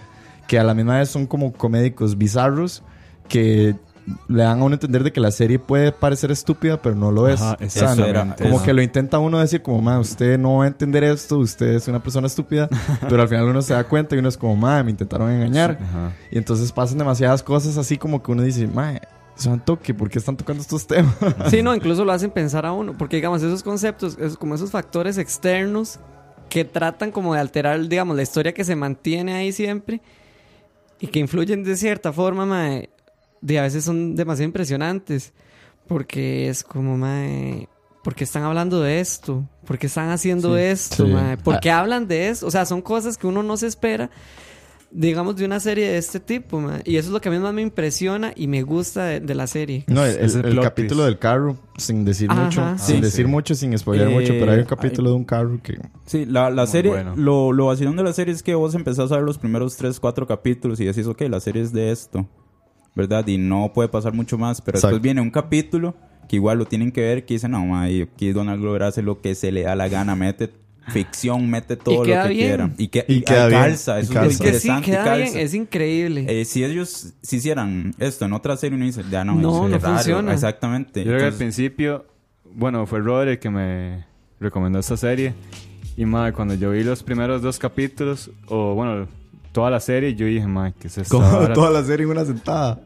[0.51, 2.83] que a la misma vez son como comédicos bizarros
[3.29, 3.77] que
[4.27, 7.29] le dan a uno entender de que la serie puede parecer estúpida, pero no lo
[7.29, 7.41] es.
[7.41, 8.65] Ajá, O sea, eso no- era- como eso.
[8.65, 11.87] que lo intenta uno decir como, ma, usted no va a entender esto, usted es
[11.87, 12.69] una persona estúpida,
[13.09, 15.79] pero al final uno se da cuenta y uno es como, ma, me intentaron engañar.
[15.81, 16.13] Ajá.
[16.33, 19.01] Y entonces pasan demasiadas cosas así como que uno dice, mae,
[19.37, 21.15] son toque, ¿por qué están tocando estos temas?
[21.49, 22.99] Sí, no, incluso lo hacen pensar a uno.
[22.99, 26.01] Porque, digamos, esos conceptos, es como esos factores externos
[26.49, 30.03] que tratan como de alterar, digamos, la historia que se mantiene ahí siempre
[31.01, 32.91] y que influyen de cierta forma, mae,
[33.41, 35.33] de a veces son demasiado impresionantes.
[35.87, 37.69] Porque es como, mae,
[38.05, 39.45] ¿por qué están hablando de esto?
[39.67, 40.63] ¿Por qué están haciendo Sí.
[40.63, 41.13] esto, Sí.
[41.13, 41.37] mae?
[41.37, 41.61] ¿Por Ah.
[41.61, 42.47] qué hablan de esto?
[42.47, 44.11] O sea, son cosas que uno no se espera.
[44.93, 46.61] Digamos, de una serie de este tipo.
[46.85, 49.35] Y eso es lo que a mí más me impresiona y me gusta de, de
[49.35, 49.85] la serie.
[49.87, 51.07] No, el, el- capítulo twist.
[51.07, 52.45] del carro, sin decir Ajá.
[52.45, 53.31] mucho, Sí, sin decir sí.
[53.31, 55.79] mucho, sin spoiler Eh, mucho, pero hay un hay- capítulo de un carro que...
[56.07, 57.15] Sí, la, la serie, bueno.
[57.17, 60.01] lo, lo vacilón de la serie es que vos empezás a ver los primeros 3,
[60.01, 62.27] 4 capítulos y decís, ok, la serie es de esto,
[62.97, 63.27] ¿verdad?
[63.29, 64.97] Y no puede pasar mucho más, pero Exacto.
[64.97, 65.95] después viene un capítulo
[66.29, 69.03] que igual lo tienen que ver, que dicen, no, ma, y aquí Donald Glover hace
[69.03, 70.51] lo que se le da la gana, mete
[70.91, 72.47] ficción, mete todo lo que bien.
[72.49, 72.71] quiera.
[72.79, 74.27] Y, que, Y y queda bien, calza, y eso calza.
[74.29, 75.41] es Es lo que sí, interesante, y bien, calza.
[75.41, 76.27] es increíble.
[76.41, 79.71] Eh, si ellos si hicieran esto en otra serie, uno dice, ya no, No, es
[79.73, 79.95] no raro.
[79.97, 80.33] funciona.
[80.35, 81.01] Exactamente.
[81.05, 82.07] Yo creo que al principio,
[82.55, 84.05] bueno, fue Robert el que me
[84.41, 85.35] recomendó esta serie.
[85.97, 89.07] Y madre, cuando yo vi los primeros dos capítulos, o bueno,
[89.53, 91.19] toda la serie, yo dije, madre, ¿qué es esto?
[91.55, 92.81] Toda la serie en una sentada.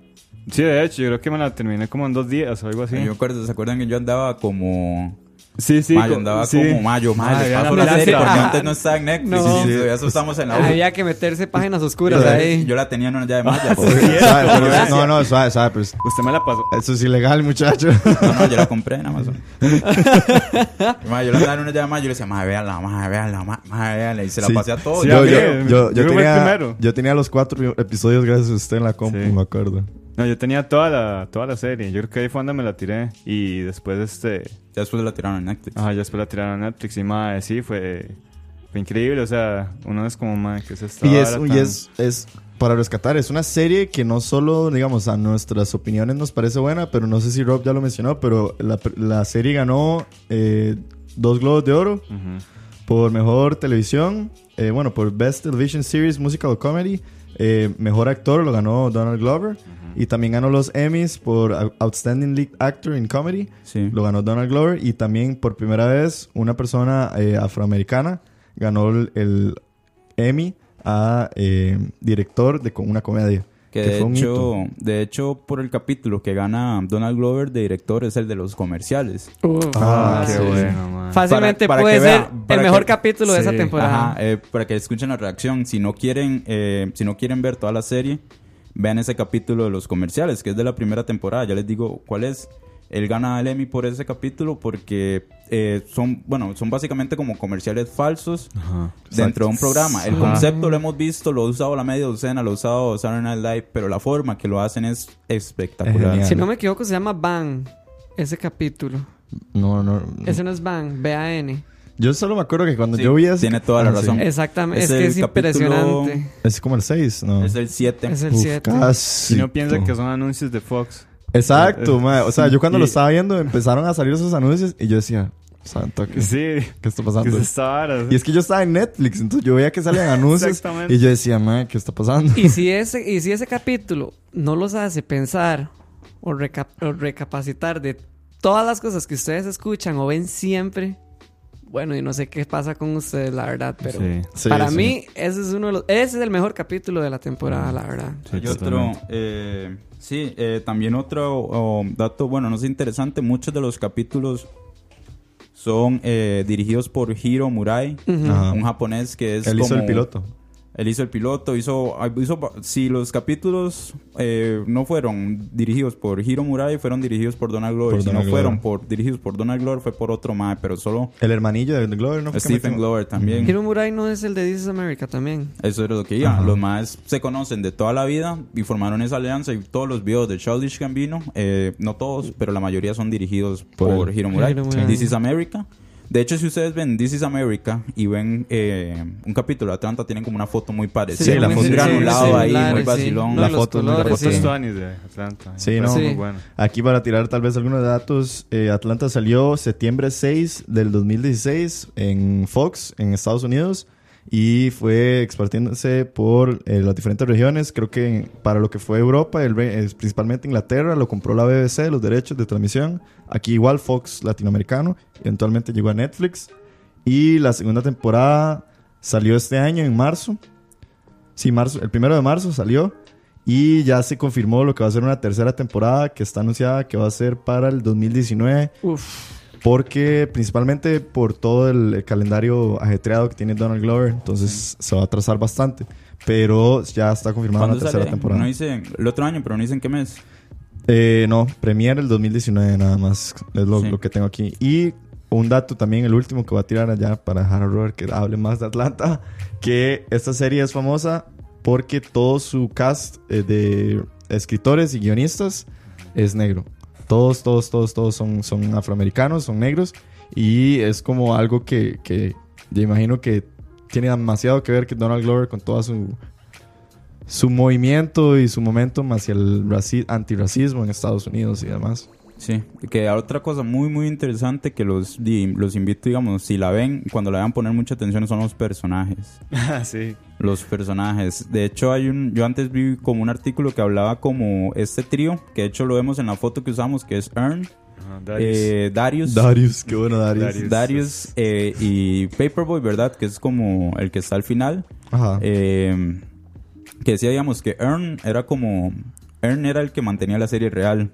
[0.51, 2.83] Sí, de hecho, yo creo que me la terminé como en dos días o algo
[2.83, 2.97] así.
[2.97, 5.17] yo me acuerdo, ¿se acuerdan que yo andaba como...
[5.57, 5.95] Sí, sí.
[5.95, 6.57] Ma, yo co- andaba sí.
[6.59, 7.49] como mayo, mayo.
[7.49, 9.31] la la serie porque Ah, antes no estaba en Netflix.
[9.31, 9.63] no.
[9.63, 10.63] Sí, Sí, eso estamos en la U.
[10.65, 12.65] Había que meterse páginas oscuras Yo- ahí.
[12.65, 13.73] Yo la tenía en una llave maya.
[13.77, 16.65] Suave, pero- no, no, suave, suave, pero es- Usted me la pasó.
[16.77, 17.87] eso es ilegal, muchacho.
[18.21, 19.41] No, no, yo la compré en Amazon.
[21.09, 22.03] Ma, yo la tenía en una llave maya.
[22.03, 24.25] Yo le decía, madre, véanla, madre, véanla, ma- madre, véanla.
[24.25, 24.53] Y se la Sí.
[24.55, 25.03] pasé a todos.
[25.03, 26.77] Sí, yo, yo, yo tenía, primero.
[26.81, 29.31] yo tenía los cuatro episodios gracias a usted en la compu, Sí.
[29.33, 29.85] me acuerdo.
[30.17, 31.91] No, yo tenía toda la, toda la serie.
[31.91, 33.11] Yo creo que ahí fue donde me la tiré.
[33.25, 34.43] Y después, este.
[34.75, 35.77] Ya después la tiraron en Netflix.
[35.77, 36.97] Ajá, ya después la tiraron a Netflix.
[36.97, 38.11] Y madre, sí, fue.
[38.71, 39.21] Fue increíble.
[39.21, 41.91] O sea, uno es como, madre, ¿qué es esta Y es, vara y tan- es,
[41.99, 46.61] es para rescatar, es una serie que no solo, digamos, a nuestras opiniones nos parece
[46.61, 50.77] buena, pero no sé si Rob ya lo mencionó, pero la, la serie ganó eh,
[51.17, 52.01] dos globos de oro
[52.87, 57.01] por mejor televisión, eh, bueno, por Best Television Series Musical Comedy,
[57.39, 59.57] eh, mejor actor lo ganó Donald Glover,
[59.97, 63.91] y también ganó los Emmys por Out- Outstanding Lead Actor in Comedy, Sí.
[63.93, 68.21] lo ganó Donald Glover, y también por primera vez una persona eh, afroamericana
[68.57, 69.55] ganó el, el
[70.17, 73.45] Emmy a eh, director de con una comedia.
[73.73, 74.75] Que de fue un hecho, hito.
[74.85, 78.55] de hecho, por el capítulo que gana Donald Glover de director es el de los
[78.55, 79.33] comerciales.
[79.43, 79.67] Uf.
[79.75, 80.39] Ah, qué sí.
[80.47, 81.13] bueno, man.
[81.13, 83.57] Fácilmente Para- para puede que ser vean, el mejor que- capítulo de esa Sí.
[83.57, 84.11] temporada.
[84.13, 85.67] Ajá, eh, para que escuchen la reacción.
[85.67, 88.21] Si no quieren, eh, si no quieren ver toda la serie,
[88.75, 91.45] vean ese capítulo de los comerciales, que es de la primera temporada.
[91.45, 92.49] Ya les digo cuál es.
[92.91, 97.89] Él gana el Emmy por ese capítulo porque eh, son, bueno, son básicamente como comerciales
[97.91, 98.95] falsos Ajá.
[99.11, 100.05] dentro de un programa.
[100.05, 100.31] El Ajá.
[100.33, 103.43] concepto lo hemos visto, lo ha usado la media docena, lo ha usado Saturday Night
[103.43, 106.25] Live, pero la forma que lo hacen es Es espectacular.
[106.25, 107.67] Si no me equivoco, se llama Bang.
[108.17, 109.05] Ese capítulo.
[109.55, 110.01] No, no.
[110.27, 111.65] Ese no es Bang, B-A-N.
[111.97, 113.97] Yo solo me acuerdo que cuando Sí, yo vi ese- tiene toda la sí.
[113.97, 114.21] razón.
[114.21, 114.85] Exactamente.
[114.85, 116.27] Es Es, que es impresionante.
[116.43, 117.45] Es como el 6, ¿no?
[117.45, 118.09] Es el 7.
[118.13, 118.71] Es el Uf, 7.
[118.73, 119.35] casi.
[119.35, 121.07] Si no piensa que son anuncios de Fox.
[121.33, 122.21] Exacto, Eh, mae.
[122.23, 124.97] O sea, yo cuando y- lo estaba viendo empezaron a salir esos anuncios y yo
[124.97, 125.31] decía,
[125.63, 126.67] santo, ¿qué, Sí.
[126.81, 127.39] qué está ¿Qué pasando?
[128.11, 131.09] Y es que yo estaba en Netflix, entonces yo veía que salían anuncios y yo
[131.09, 132.33] decía, mae, ¿qué está pasando?
[132.37, 135.71] Y si ese, y si ese capítulo no los hace pensar
[136.21, 137.97] o, reca- o recapacitar de
[138.41, 140.99] todas las cosas que ustedes escuchan o ven siempre,
[141.75, 144.23] bueno, y no sé qué pasa con ustedes, la verdad, pero Sí.
[144.33, 144.77] Sí, para sí.
[144.77, 147.83] mí ese es uno de los, ese es el mejor capítulo de la temporada, la
[147.83, 148.13] verdad.
[148.31, 153.53] Sí, Hay otro, eh, sí, eh, también otro oh, dato, bueno, no sé, interesante, muchos
[153.53, 154.47] de los capítulos
[155.53, 160.23] son eh, dirigidos por Hiro Murai, un japonés que es Él hizo el piloto.
[160.77, 166.43] Él hizo el piloto, hizo, hizo si los capítulos eh, no fueron dirigidos por Hiro
[166.43, 167.95] Murai, fueron dirigidos por Donald Glover.
[167.95, 170.77] Por si Donald no fueron por dirigidos por Donald Glover, fue por otro más, pero
[170.77, 172.33] solo El hermanillo de Glover, ¿no?
[172.33, 172.77] fue Stephen?
[172.77, 173.49] Glover también.
[173.49, 175.49] Hiro Murai no es el de This is America también.
[175.63, 176.33] Eso era lo que iba.
[176.33, 176.43] Ajá.
[176.43, 179.53] Los más se conocen de toda la vida y formaron esa alianza.
[179.53, 183.65] Y todos los videos de Childish Gambino, eh, no todos, pero la mayoría son dirigidos
[183.77, 184.13] Por por.
[184.13, 184.53] Hiro Murai.
[184.53, 184.87] Hiro Murai.
[184.87, 185.67] This is America.
[186.15, 190.07] De hecho, si ustedes ven This is America y ven eh, un capítulo de Atlanta,
[190.07, 191.35] tienen como una foto muy parecida.
[191.35, 192.87] Sí, la muy foto- granulado sí, ahí, muy sí.
[192.87, 193.35] vacilón.
[193.35, 194.69] No, La foto es muy sí.
[194.71, 195.53] De Atlanta.
[195.57, 195.93] Sí, no.
[195.93, 196.39] muy bueno.
[196.57, 202.47] Aquí para tirar tal vez algunos datos, eh, Atlanta salió septiembre 6 del 2016 en
[202.47, 203.89] Fox, en Estados Unidos,
[204.31, 207.73] y fue expandiéndose por eh, las diferentes regiones.
[207.73, 212.01] Creo que para lo que fue Europa, el, principalmente Inglaterra, lo compró la BBC, los
[212.01, 213.03] derechos de transmisión.
[213.29, 216.49] Aquí igual Fox latinoamericano, eventualmente llegó a Netflix.
[217.05, 218.67] Y la segunda temporada
[219.01, 220.39] salió este año, en marzo.
[221.35, 222.95] Sí, marzo, el primero de marzo salió.
[223.47, 226.89] Y ya se confirmó lo que va a ser una tercera temporada que está anunciada
[226.89, 228.73] que va a ser para el 2019.
[228.83, 229.44] Uf.
[229.65, 234.11] Porque principalmente por todo el, calendario ajetreado que tiene Donald Glover.
[234.11, 235.87] Entonces se va a atrasar bastante.
[236.27, 238.11] Pero ya está confirmada la ¿Cuándo tercera sale?
[238.11, 238.41] temporada.
[238.43, 240.19] No dicen el otro año, pero no dicen qué mes.
[240.87, 243.35] Eh, no, Premiere el 2019 nada más.
[243.55, 243.89] Es lo, Sí.
[243.89, 244.53] lo que tengo aquí.
[244.61, 244.93] Y
[245.31, 248.07] un dato también, el último que voy a tirar allá para dejar a Robert que
[248.13, 249.23] hable más de Atlanta.
[249.63, 251.25] Que esta serie es famosa
[251.63, 255.67] porque todo su cast eh, de escritores y guionistas
[256.15, 256.67] es negro.
[257.07, 259.93] Todos, todos, todos, todos son, son afroamericanos, son negros.
[260.35, 262.35] Y es como algo que, que
[262.71, 263.45] yo imagino que
[263.91, 266.09] tiene demasiado que ver que Donald Glover con toda su,
[267.27, 272.09] su movimiento y su momentum hacia el raci- antirracismo en Estados Unidos y demás.
[272.45, 277.03] Sí, que otra cosa muy muy interesante que los, los invito, digamos, si la ven,
[277.11, 279.41] cuando la vean poner mucha atención son los personajes.
[279.85, 280.15] sí.
[280.39, 281.51] Los personajes.
[281.51, 282.35] De hecho, hay un.
[282.35, 285.95] Yo antes vi como un artículo que hablaba como este trío, que de hecho lo
[285.95, 287.67] vemos en la foto que usamos, que es Earn,
[287.99, 288.59] Ajá, Darius.
[288.59, 290.45] eh, Darius, Darius, qué bueno Darius.
[290.45, 290.69] Darius.
[290.71, 293.17] Darius eh, y Paperboy, ¿verdad?
[293.17, 294.85] Que es como el que está al final.
[295.11, 295.39] Ajá.
[295.41, 296.21] Eh,
[297.05, 298.93] que decía, digamos, que Earn era como.
[299.41, 301.11] Earn era el que mantenía la serie real.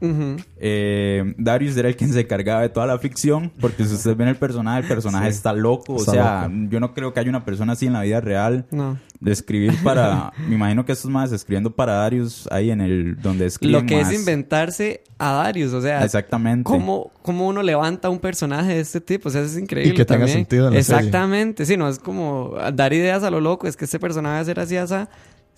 [0.00, 4.28] Eh, Darius era el quien se encargaba de toda la ficción, porque si ustedes ven
[4.28, 5.96] el personaje, el personaje está loco.
[5.96, 6.70] Está o sea, loco.
[6.70, 8.98] yo no creo que haya una persona así en la vida real No.
[9.20, 10.32] de escribir para.
[10.48, 13.20] me imagino que estos más escribiendo para Darius ahí en el.
[13.20, 13.80] donde escriben.
[13.80, 14.12] Lo que más.
[14.12, 16.62] es inventarse a Darius, o sea, Exactamente.
[16.64, 19.28] ¿cómo, cómo uno levanta un personaje de este tipo?
[19.28, 19.92] O sea, eso es increíble.
[19.94, 20.98] Y que tenga sentido en la serie.
[20.98, 24.40] Exactamente, sí, no es como dar ideas a lo loco, es que este personaje va
[24.40, 24.94] a ser así, así,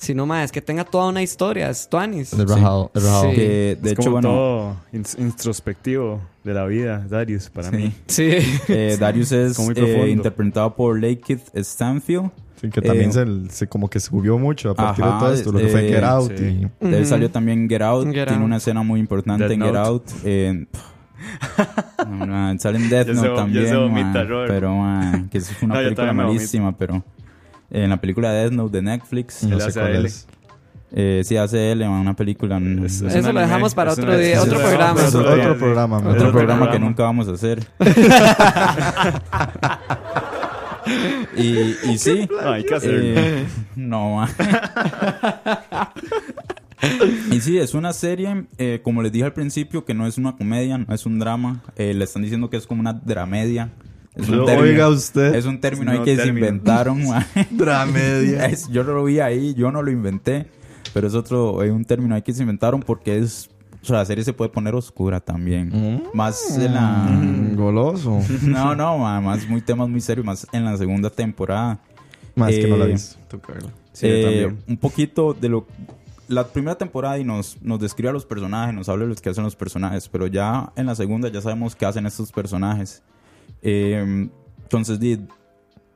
[0.00, 2.32] sino más, es que tenga toda una historia, es Tuanis.
[2.32, 3.30] El rajado, el rajado.
[3.30, 3.36] Sí.
[3.36, 4.28] Que, de es hecho, como bueno.
[4.30, 7.76] todo ins- introspectivo de la vida, Darius, para sí.
[7.76, 7.92] mí.
[8.06, 8.30] Sí.
[8.68, 12.30] Eh, Darius es eh, interpretado por Lakeith Stanfield.
[12.60, 15.32] Sí, que también Eh, se, se como que subió mucho a partir Ajá, de todo
[15.34, 16.68] esto, lo que fue eh, Get Out sí.
[16.80, 16.86] y...
[16.88, 18.06] De él salió también Get Out.
[18.06, 18.44] Get Tiene Out.
[18.44, 19.88] una escena muy importante Death en Get Note.
[19.88, 20.04] Out.
[20.24, 20.66] Eh,
[22.06, 23.92] no, man, sale en Death Note también.
[23.92, 24.12] man,
[24.46, 26.76] pero, man, que es una No, película malísima.
[26.76, 27.02] Pero
[27.70, 30.26] en la película Death Note de Netflix, No sé cuál es.
[30.92, 32.56] eh, sí hace él en una película.
[32.56, 35.00] en- Es- es Eso un lo anime, dejamos para es otro día, es otro programa.
[35.06, 35.22] Otro,
[35.58, 35.96] programa.
[35.98, 37.64] Otro, otro programa, que nunca vamos a hacer.
[41.36, 42.28] y, y sí.
[42.42, 43.46] No, hay que eh,
[43.76, 44.26] no.
[47.30, 50.36] Y sí, es una serie, eh, como les dije al principio, que no es una
[50.36, 51.62] comedia, no es un drama.
[51.76, 53.70] Eh, le están diciendo que es como una dramedia.
[54.14, 55.34] Es un Oiga usted.
[55.34, 56.46] Es un término ahí que se término.
[56.48, 57.00] inventaron.
[57.50, 58.46] Dramedia.
[58.46, 60.46] Es- yo no lo vi ahí, yo no lo inventé.
[60.92, 63.48] Pero es otro, eh, un término ahí que se inventaron porque es...
[63.82, 66.02] O sea, la serie se puede poner oscura también.
[66.12, 66.88] Más en la...
[67.08, 68.18] Mm, goloso.
[68.42, 71.78] No, no, ma- más muy temas muy serios, más en la segunda temporada.
[72.34, 73.70] Más que no la Eh, verla.
[73.92, 74.58] Sí, Eh, también.
[74.68, 75.66] un poquito de lo
[76.28, 79.28] la primera temporada y nos, nos describe a los personajes, nos habla de lo que
[79.30, 83.02] hacen los personajes, pero ya en la segunda ya sabemos qué hacen estos personajes.
[83.62, 84.28] Eh,
[84.62, 84.98] entonces,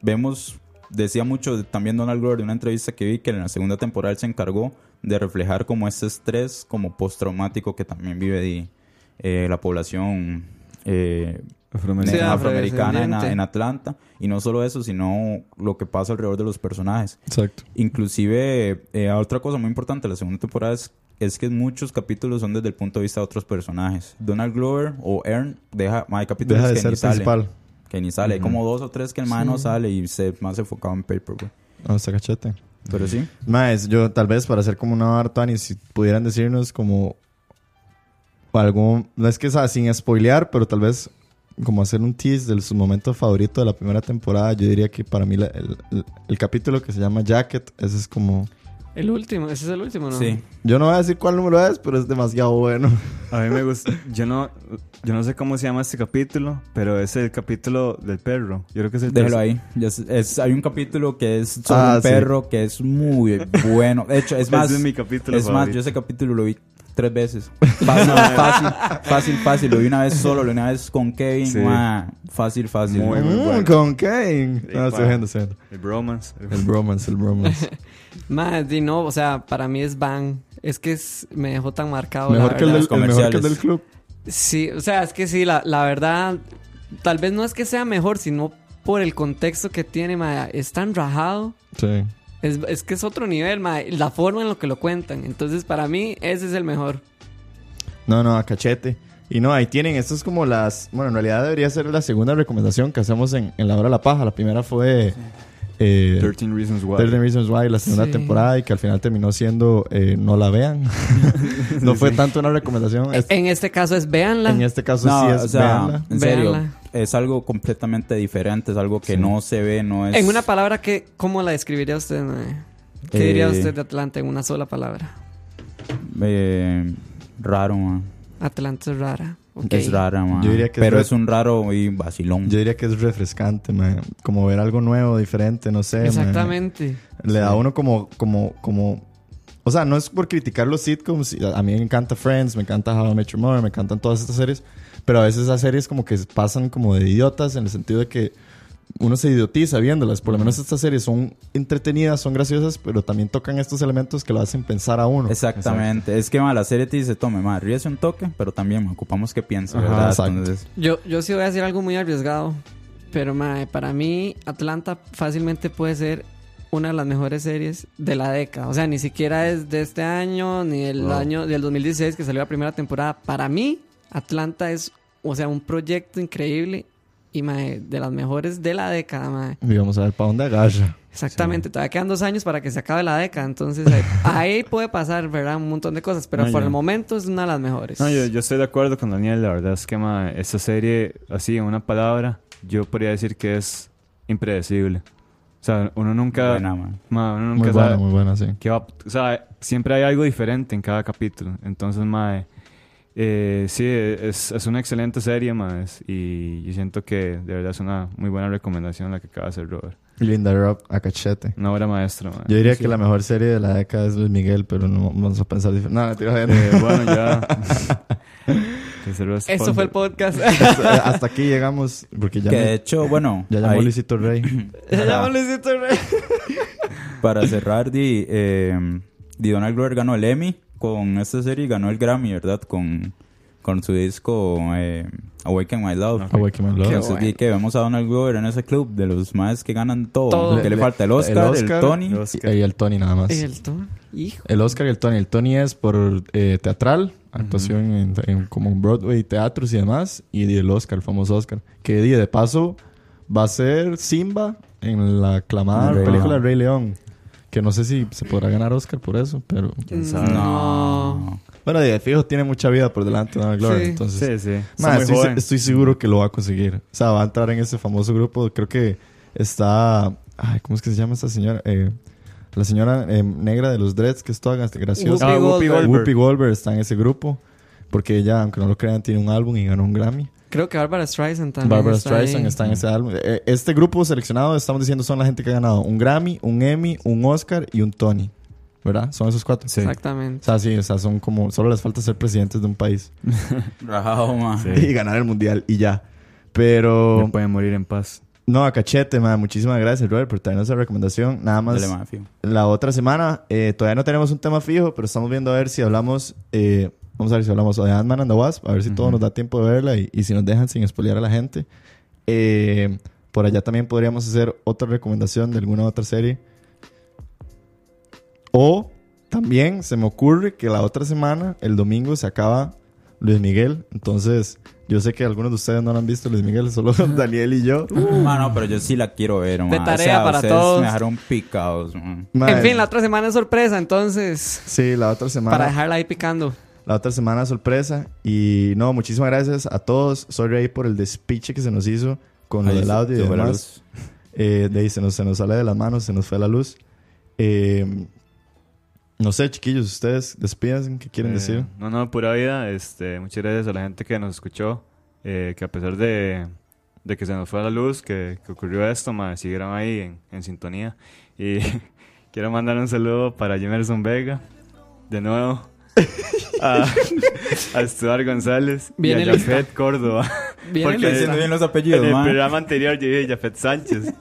[0.02, 0.58] vemos,
[0.90, 4.12] decía mucho también Donald Glover de una entrevista que vi que en la segunda temporada
[4.12, 8.68] él se encargó de reflejar como este estrés como postraumático que también vive
[9.18, 10.44] eh, la población
[10.84, 11.42] eh,
[11.74, 12.18] Afroamericano.
[12.18, 13.96] Sí, afroamericana en, en Atlanta.
[14.20, 17.18] Y no solo eso, sino lo que pasa alrededor de los personajes.
[17.26, 17.64] Exacto.
[17.74, 22.40] Inclusive, eh, otra cosa muy importante de la segunda temporada es, es que muchos capítulos
[22.40, 24.16] son desde el punto de vista de otros personajes.
[24.18, 27.12] Donald Glover o Ern deja, hay capítulos Deja de que ser ni sale.
[27.14, 27.48] principal.
[27.88, 28.34] Que ni sale.
[28.34, 31.02] Hay como dos o tres que el man no sale y se más enfocado en
[31.02, 31.48] Paperboy.
[31.86, 32.54] No, está cachete.
[32.90, 33.26] Pero sí.
[33.46, 37.16] Más, yo tal vez para hacer como una Bartuani, si pudieran decirnos como
[38.52, 41.10] algún, no es que sea sin spoilear, pero tal vez
[41.64, 45.04] como hacer un tease de su momento favorito de la primera temporada, yo diría que
[45.04, 48.46] para mí la- el, el- el capítulo que se llama Jacket, ese es como,
[48.94, 50.18] El último, ese es el último, ¿no?
[50.18, 50.38] Sí.
[50.62, 52.90] yo no voy a decir cuál número es, pero es demasiado bueno.
[53.32, 53.92] A mí me gusta.
[54.12, 54.50] Yo no,
[55.02, 58.64] yo no sé cómo se llama este capítulo, pero es el capítulo del perro.
[58.68, 59.60] Yo creo que es el Déjalo ahí.
[59.80, 62.08] Es- es- hay un capítulo que es sobre Ah, un sí.
[62.08, 64.04] perro que es muy bueno.
[64.08, 64.66] De hecho, es más.
[64.66, 66.56] Ese es mi capítulo Es más, yo ese capítulo lo vi
[66.94, 67.50] tres veces.
[67.60, 68.68] Fácil, fácil,
[69.02, 69.70] fácil, fácil.
[69.72, 71.48] Lo vi una vez solo, lo vi una vez con Kevin.
[71.48, 71.58] Sí.
[72.30, 73.02] Fácil, fácil.
[73.02, 73.64] Muy, muy Mm, bueno.
[73.64, 74.60] Con Kane.
[74.60, 75.08] Sí, No, estoy claro.
[75.08, 75.56] viendo, estoy viendo.
[75.72, 76.34] El bromance.
[76.48, 77.68] El bromance, el bromance.
[78.28, 80.36] Más, di no, o sea, para mí es Bang.
[80.62, 82.30] Es que es- me dejó tan marcado.
[82.30, 83.82] la mejor, que el del, el mejor que el del club.
[84.26, 86.36] Sí, o sea, es que sí, la, la verdad,
[87.02, 88.52] tal vez no es que sea mejor, sino
[88.82, 91.52] por el contexto que tiene, ma, es tan rajado.
[91.76, 92.04] Sí.
[92.40, 95.24] Es, es que es otro nivel, ma, la forma en lo que lo cuentan.
[95.24, 97.00] Entonces, para mí, ese es el mejor.
[98.06, 98.96] No, no, a cachete.
[99.30, 100.90] Y no, ahí tienen, esto es como las...
[100.92, 103.90] Bueno, en realidad debería ser la segunda recomendación que hacemos en, en La Hora de
[103.90, 104.24] la Paja.
[104.24, 105.14] La primera fue...
[105.86, 106.96] Eh, 13 Reasons Why.
[106.96, 108.10] 13 Reasons Why, la segunda Sí.
[108.12, 110.82] temporada, y que al final terminó siendo eh, No la vean.
[111.82, 113.14] no fue tanto una recomendación.
[113.14, 114.50] es- En este caso es véanla.
[114.50, 116.02] en este caso No, sí es o sea, véanla.
[116.10, 116.72] en serio, Véanla.
[116.92, 119.20] es algo completamente diferente, es algo que Sí.
[119.20, 120.16] no se ve, no es...
[120.16, 122.24] En una palabra, que, ¿cómo la describiría usted?
[123.10, 125.10] ¿Qué Eh, diría usted de Atlanta en una sola palabra?
[126.22, 126.94] eh,
[127.40, 128.02] raro, man.
[128.40, 129.36] Atlanta es rara.
[129.70, 130.42] Es rara, ma.
[130.42, 132.50] Yo diría que es Pero es un raro y vacilón.
[132.50, 134.00] Yo diría que es refrescante, mae.
[134.22, 136.06] Como ver algo nuevo, diferente, no sé.
[136.06, 136.96] Exactamente.
[137.22, 139.02] Le da a uno como, como, como...
[139.62, 141.36] O sea, no es por criticar los sitcoms.
[141.54, 144.20] A mí me encanta Friends, me encanta How I Met Your Mother, me encantan todas
[144.20, 144.62] estas series.
[145.04, 148.08] Pero a veces esas series como que pasan como de idiotas en el sentido de
[148.08, 148.32] que
[149.00, 150.20] uno se idiotiza viéndolas.
[150.20, 154.32] Por lo menos estas series son entretenidas, son graciosas, pero también tocan estos elementos que
[154.32, 155.28] lo hacen pensar a uno.
[155.30, 156.16] Exactamente.
[156.18, 158.92] Es que ma, la serie te dice, tome, ma, ríese un toque, pero también ma,
[158.92, 160.08] ocupamos que piense, Ajá, ¿verdad?
[160.10, 160.38] exacto.
[160.38, 162.54] Entonces, Yo, yo sí voy a decir algo muy arriesgado.
[163.12, 166.24] Pero mae, para mí, Atlanta fácilmente puede ser
[166.72, 168.66] una de las mejores series de la década.
[168.66, 171.12] O sea, ni siquiera es de este año, ni del Wow.
[171.12, 173.16] año del 2016 que salió la primera temporada.
[173.24, 173.78] Para mí,
[174.10, 174.90] Atlanta es,
[175.22, 176.86] o sea, un proyecto increíble
[177.34, 179.58] y mae, de las mejores de la década, mae.
[179.60, 180.96] Y vamos a ver para dónde agarra.
[181.12, 184.88] Exactamente, todavía quedan dos años para que se acabe la década, entonces ahí, ahí puede
[184.88, 185.56] pasar, ¿verdad?
[185.56, 186.64] Un montón de cosas, pero No, por ya.
[186.66, 188.00] el momento es una de las mejores.
[188.00, 189.42] No, yo, yo estoy de acuerdo con Daniel.
[189.42, 193.56] La verdad es que ma, esta serie, así en una palabra, yo podría decir que
[193.56, 193.90] es
[194.26, 195.02] impredecible.
[195.60, 196.50] O sea, uno nunca.
[196.52, 196.90] buena, ma.
[197.08, 198.46] ma, uno Muy nunca buena, sabe muy buena, sí.
[198.60, 201.56] qué va- O sea, siempre hay algo diferente en cada capítulo.
[201.62, 202.44] Entonces, ma,
[203.16, 205.82] eh, sí, es, es una excelente serie, ma.
[205.82, 209.46] es- y yo siento que de verdad es una muy buena recomendación la que acaba
[209.46, 209.96] de hacer Robert.
[210.18, 211.54] Linda Rob a cachete.
[211.56, 212.44] Una obra maestra, ma.
[212.48, 212.82] Yo diría Sí.
[212.82, 215.72] que la mejor serie de la década es Luis Miguel, pero no vamos a pensar
[215.72, 215.94] diferente.
[216.00, 217.40] No, no, Eh, bueno, ya.
[219.06, 220.38] Este Eso fue el podcast.
[220.38, 220.80] podcast.
[220.80, 224.40] Hasta aquí llegamos, porque ya, que me- de hecho, bueno, ya llamó ahí- Luisito Rey.
[224.90, 225.98] Ya llamó Luisito Rey.
[227.20, 229.00] para cerrar, di, eh,
[229.38, 230.56] di Donald Glover ganó el Emmy
[230.92, 232.60] con esta serie y ganó el Grammy, ¿verdad?
[232.60, 233.14] Con,
[233.62, 235.08] con su disco eh,
[235.44, 236.22] Awaken My Love.
[236.32, 236.88] Awaken My Love.
[236.88, 237.36] Qué Entonces, bueno.
[237.38, 240.28] que vemos a Donald Glover en ese club de los más que ganan todo.
[240.30, 240.56] Todo.
[240.62, 242.06] Que le, Le- falta el Oscar, el, Tony.
[242.06, 242.54] el Oscar.
[242.54, 243.30] Y el Tony nada más.
[243.30, 243.86] El tono.
[244.12, 244.44] Hijo.
[244.46, 245.16] El Oscar y el Tony.
[245.16, 250.22] El Tony es por eh, teatral, actuación en, en como en Broadway, teatros y demás.
[250.30, 251.60] Y el Oscar, el famoso Oscar.
[251.82, 252.76] Que di, de paso
[253.34, 256.42] va a ser Simba en la aclamada El Rey película León.
[256.42, 256.94] Rey León.
[257.54, 259.70] Que no sé si se podrá ganar Oscar por eso, pero...
[259.86, 260.32] ¿Quién sabe?
[260.32, 261.38] No.
[261.64, 263.80] Bueno, de fijo tiene mucha vida por delante Glover.
[263.80, 263.90] Sí.
[263.90, 264.50] Entonces, Sí,
[265.36, 266.74] estoy, seguro que lo va a conseguir.
[266.74, 268.50] O sea, va a entrar en ese famoso grupo.
[268.52, 268.98] Creo que
[269.36, 270.06] está...
[270.36, 271.62] Ay, ¿cómo es que se llama esta señora?
[271.64, 271.92] Eh,
[272.56, 275.38] la señora eh, negra de los dreads, que es toda graciosa.
[275.38, 275.70] Whoopi Ah.
[275.70, 275.90] Goldberg.
[275.90, 277.38] Whoopi Goldberg está en ese grupo.
[277.88, 280.28] Porque ella, aunque no lo crean, tiene un álbum y ganó un Grammy.
[280.54, 281.68] Creo que Barbara Streisand también.
[281.68, 282.48] Barbara está Streisand ahí.
[282.48, 283.12] está en ese álbum.
[283.14, 286.62] Eh, Este grupo seleccionado, estamos diciendo, son la gente que ha ganado un Grammy, un
[286.62, 288.30] Emmy, un Oscar y un Tony.
[288.84, 289.12] ¿Verdad?
[289.12, 289.68] Son esos cuatro.
[289.68, 289.80] Sí.
[289.80, 290.44] O Exactamente.
[290.44, 291.50] sea, sí, o sea, son como...
[291.50, 293.12] Solo les falta ser presidentes de un país.
[293.80, 294.62] Rajado, ma.
[294.62, 294.68] Sí.
[294.68, 296.02] y ganar el mundial y ya.
[296.52, 297.18] Pero...
[297.20, 298.22] No pueden morir en paz.
[298.46, 299.40] No, a cachete, man.
[299.40, 301.40] Muchísimas gracias, Robert, por traernos esa recomendación.
[301.42, 301.80] Nada más.
[301.80, 302.24] Dale, ma, fijo.
[302.42, 305.70] La otra semana, eh, todavía no tenemos un tema fijo, pero estamos viendo a ver
[305.70, 306.34] si hablamos.
[306.52, 308.90] eh, vamos a ver si hablamos o de Ant-Man and the Wasp, a ver si
[308.90, 311.30] todo nos da tiempo de verla y, y si nos dejan sin spoilear a la
[311.30, 311.66] gente.
[312.26, 312.98] Eh,
[313.32, 316.38] por allá también podríamos hacer otra recomendación de alguna otra serie.
[318.52, 318.90] O
[319.28, 322.76] también se me ocurre que la otra semana, el domingo, se acaba
[323.18, 323.84] Luis Miguel.
[323.92, 327.54] Entonces, yo sé que algunos de ustedes no lo han visto, Luis Miguel, solo Daniel
[327.54, 327.86] y yo.
[328.22, 329.70] Ma, no, pero yo sí la quiero ver, ma.
[329.70, 330.80] De O tarea sea, para ustedes todos.
[330.80, 334.62] me dejaron picados, En fin, la otra semana es sorpresa, entonces.
[334.66, 335.56] Sí, la otra semana.
[335.56, 336.54] Para dejarla ahí picando.
[336.86, 338.08] La otra semana sorpresa.
[338.22, 340.26] Y no, muchísimas gracias a todos.
[340.28, 342.18] Sorry ahí por el despiche que se nos hizo
[342.48, 343.82] con del se- audio y demás.
[344.34, 346.48] Eh, de ahí se nos, se nos sale de las manos, se nos fue la
[346.48, 346.76] luz.
[347.38, 348.06] Eh,
[349.18, 351.64] no sé, chiquillos, ustedes despídense, ¿qué quieren Eh, decir?
[351.78, 352.68] No, no, pura vida.
[352.70, 354.84] Este, muchas gracias a la gente que nos escuchó.
[355.26, 356.46] eh, que a pesar de,
[357.04, 360.18] de que se nos fue la luz, que, que ocurrió esto, ma, siguieron ahí en,
[360.32, 360.96] en sintonía.
[361.38, 361.60] Y
[362.32, 364.42] quiero mandar un saludo para Jemerson Vega,
[365.08, 365.62] de nuevo.
[366.60, 366.86] A,
[367.74, 369.50] a Stuart González Viene y a lista.
[369.52, 370.30] Jafet Córdoba.
[370.72, 371.10] Viene Porque lista.
[371.12, 372.24] Diciendo bien los apellidos, en el ma.
[372.24, 374.04] programa anterior yo dije Jafet Sánchez.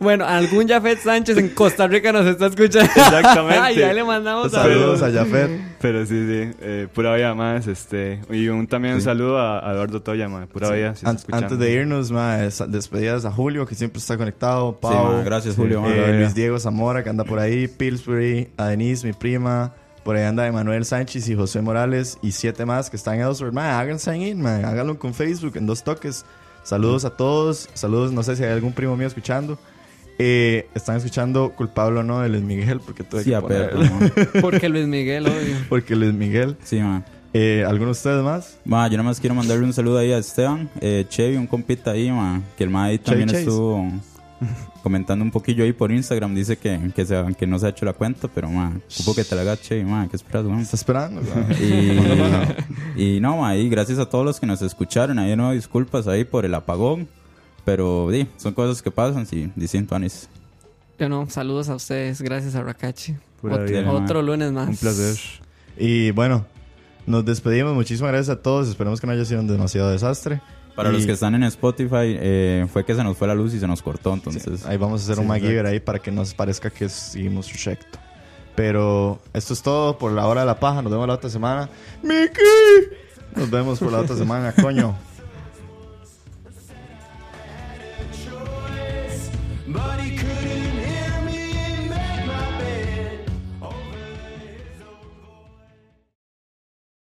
[0.00, 2.88] Bueno, algún Jafet Sánchez en Costa Rica nos está escuchando.
[2.94, 3.58] Exactamente.
[3.62, 5.02] Ay, ya le mandamos Saludos saludos.
[5.02, 5.50] a Jafet.
[5.80, 7.66] Pero sí, sí, eh, pura vida más.
[7.66, 10.94] Este, y un, también un saludo a, a Eduardo Toya, ma, pura vida.
[10.94, 11.46] si está An- escuchando.
[11.46, 14.70] antes de irnos, ma, es- despedidas a Julio, que siempre está conectado.
[14.70, 15.82] Sí, Pau, ma, gracias, Julio.
[15.82, 15.88] ma.
[15.92, 17.66] eh, Luis Diego Zamora, que anda por ahí.
[17.66, 19.72] Pillsbury, a Denise, mi prima.
[20.08, 23.52] Por ahí anda Emanuel Sánchez y José Morales y siete más que están en Ellsworth.
[23.52, 26.24] Ma, hagan sign in, ma, háganlo con Facebook en dos toques.
[26.62, 27.68] Saludos a todos.
[27.74, 29.58] Saludos, no sé si hay algún primo mío escuchando.
[30.18, 34.40] Eh, están escuchando culpable o no de Luis Miguel, porque tuve Sí, que ma.
[34.40, 35.56] Porque Luis Miguel, obvio.
[35.68, 36.56] Porque Luis Miguel.
[36.64, 37.04] Sí, ma.
[37.34, 38.56] Eh, ¿Alguno de ustedes más?
[38.64, 41.90] Ma, yo nada más quiero mandarle un saludo ahí a Esteban, eh, Chevy, un compita
[41.90, 43.40] ahí, ma, que el ma ahí también Chase.
[43.40, 43.92] estuvo
[44.82, 47.84] comentando un poquillo ahí por Instagram, dice que, que, se, que no se ha hecho
[47.84, 50.60] la cuenta, pero ma, supo que te la agache y ma, ¿qué esperas, weón?
[50.60, 51.20] Está esperando.
[52.96, 56.06] Y, y no, ma, y gracias a todos los que nos escucharon, ahí no disculpas
[56.06, 57.08] ahí por el apagón,
[57.64, 60.28] pero di, son cosas que pasan, sí, dicen Anis.
[60.98, 63.14] Yo no, saludos a ustedes, gracias a Rakachi.
[63.40, 63.90] Pura Ot- vida.
[63.92, 64.68] otro lunes más.
[64.68, 65.16] Un placer.
[65.76, 66.44] Y bueno,
[67.06, 67.72] nos despedimos.
[67.72, 68.68] Muchísimas gracias a todos.
[68.68, 70.40] Esperemos que no haya sido un demasiado desastre.
[70.78, 73.52] Para Y los que están en Spotify, eh, fue que se nos fue la luz
[73.52, 74.64] y se nos cortó, entonces...
[74.64, 77.98] Ahí vamos a hacer Sí, un MacGyver ahí para que nos parezca que seguimos recto.
[78.54, 80.80] Pero esto es todo por la hora de la paja.
[80.80, 81.68] Nos vemos la otra semana.
[82.00, 82.96] ¡Mickey!
[83.34, 84.96] Nos vemos por la otra semana, coño.
[89.66, 90.37] But he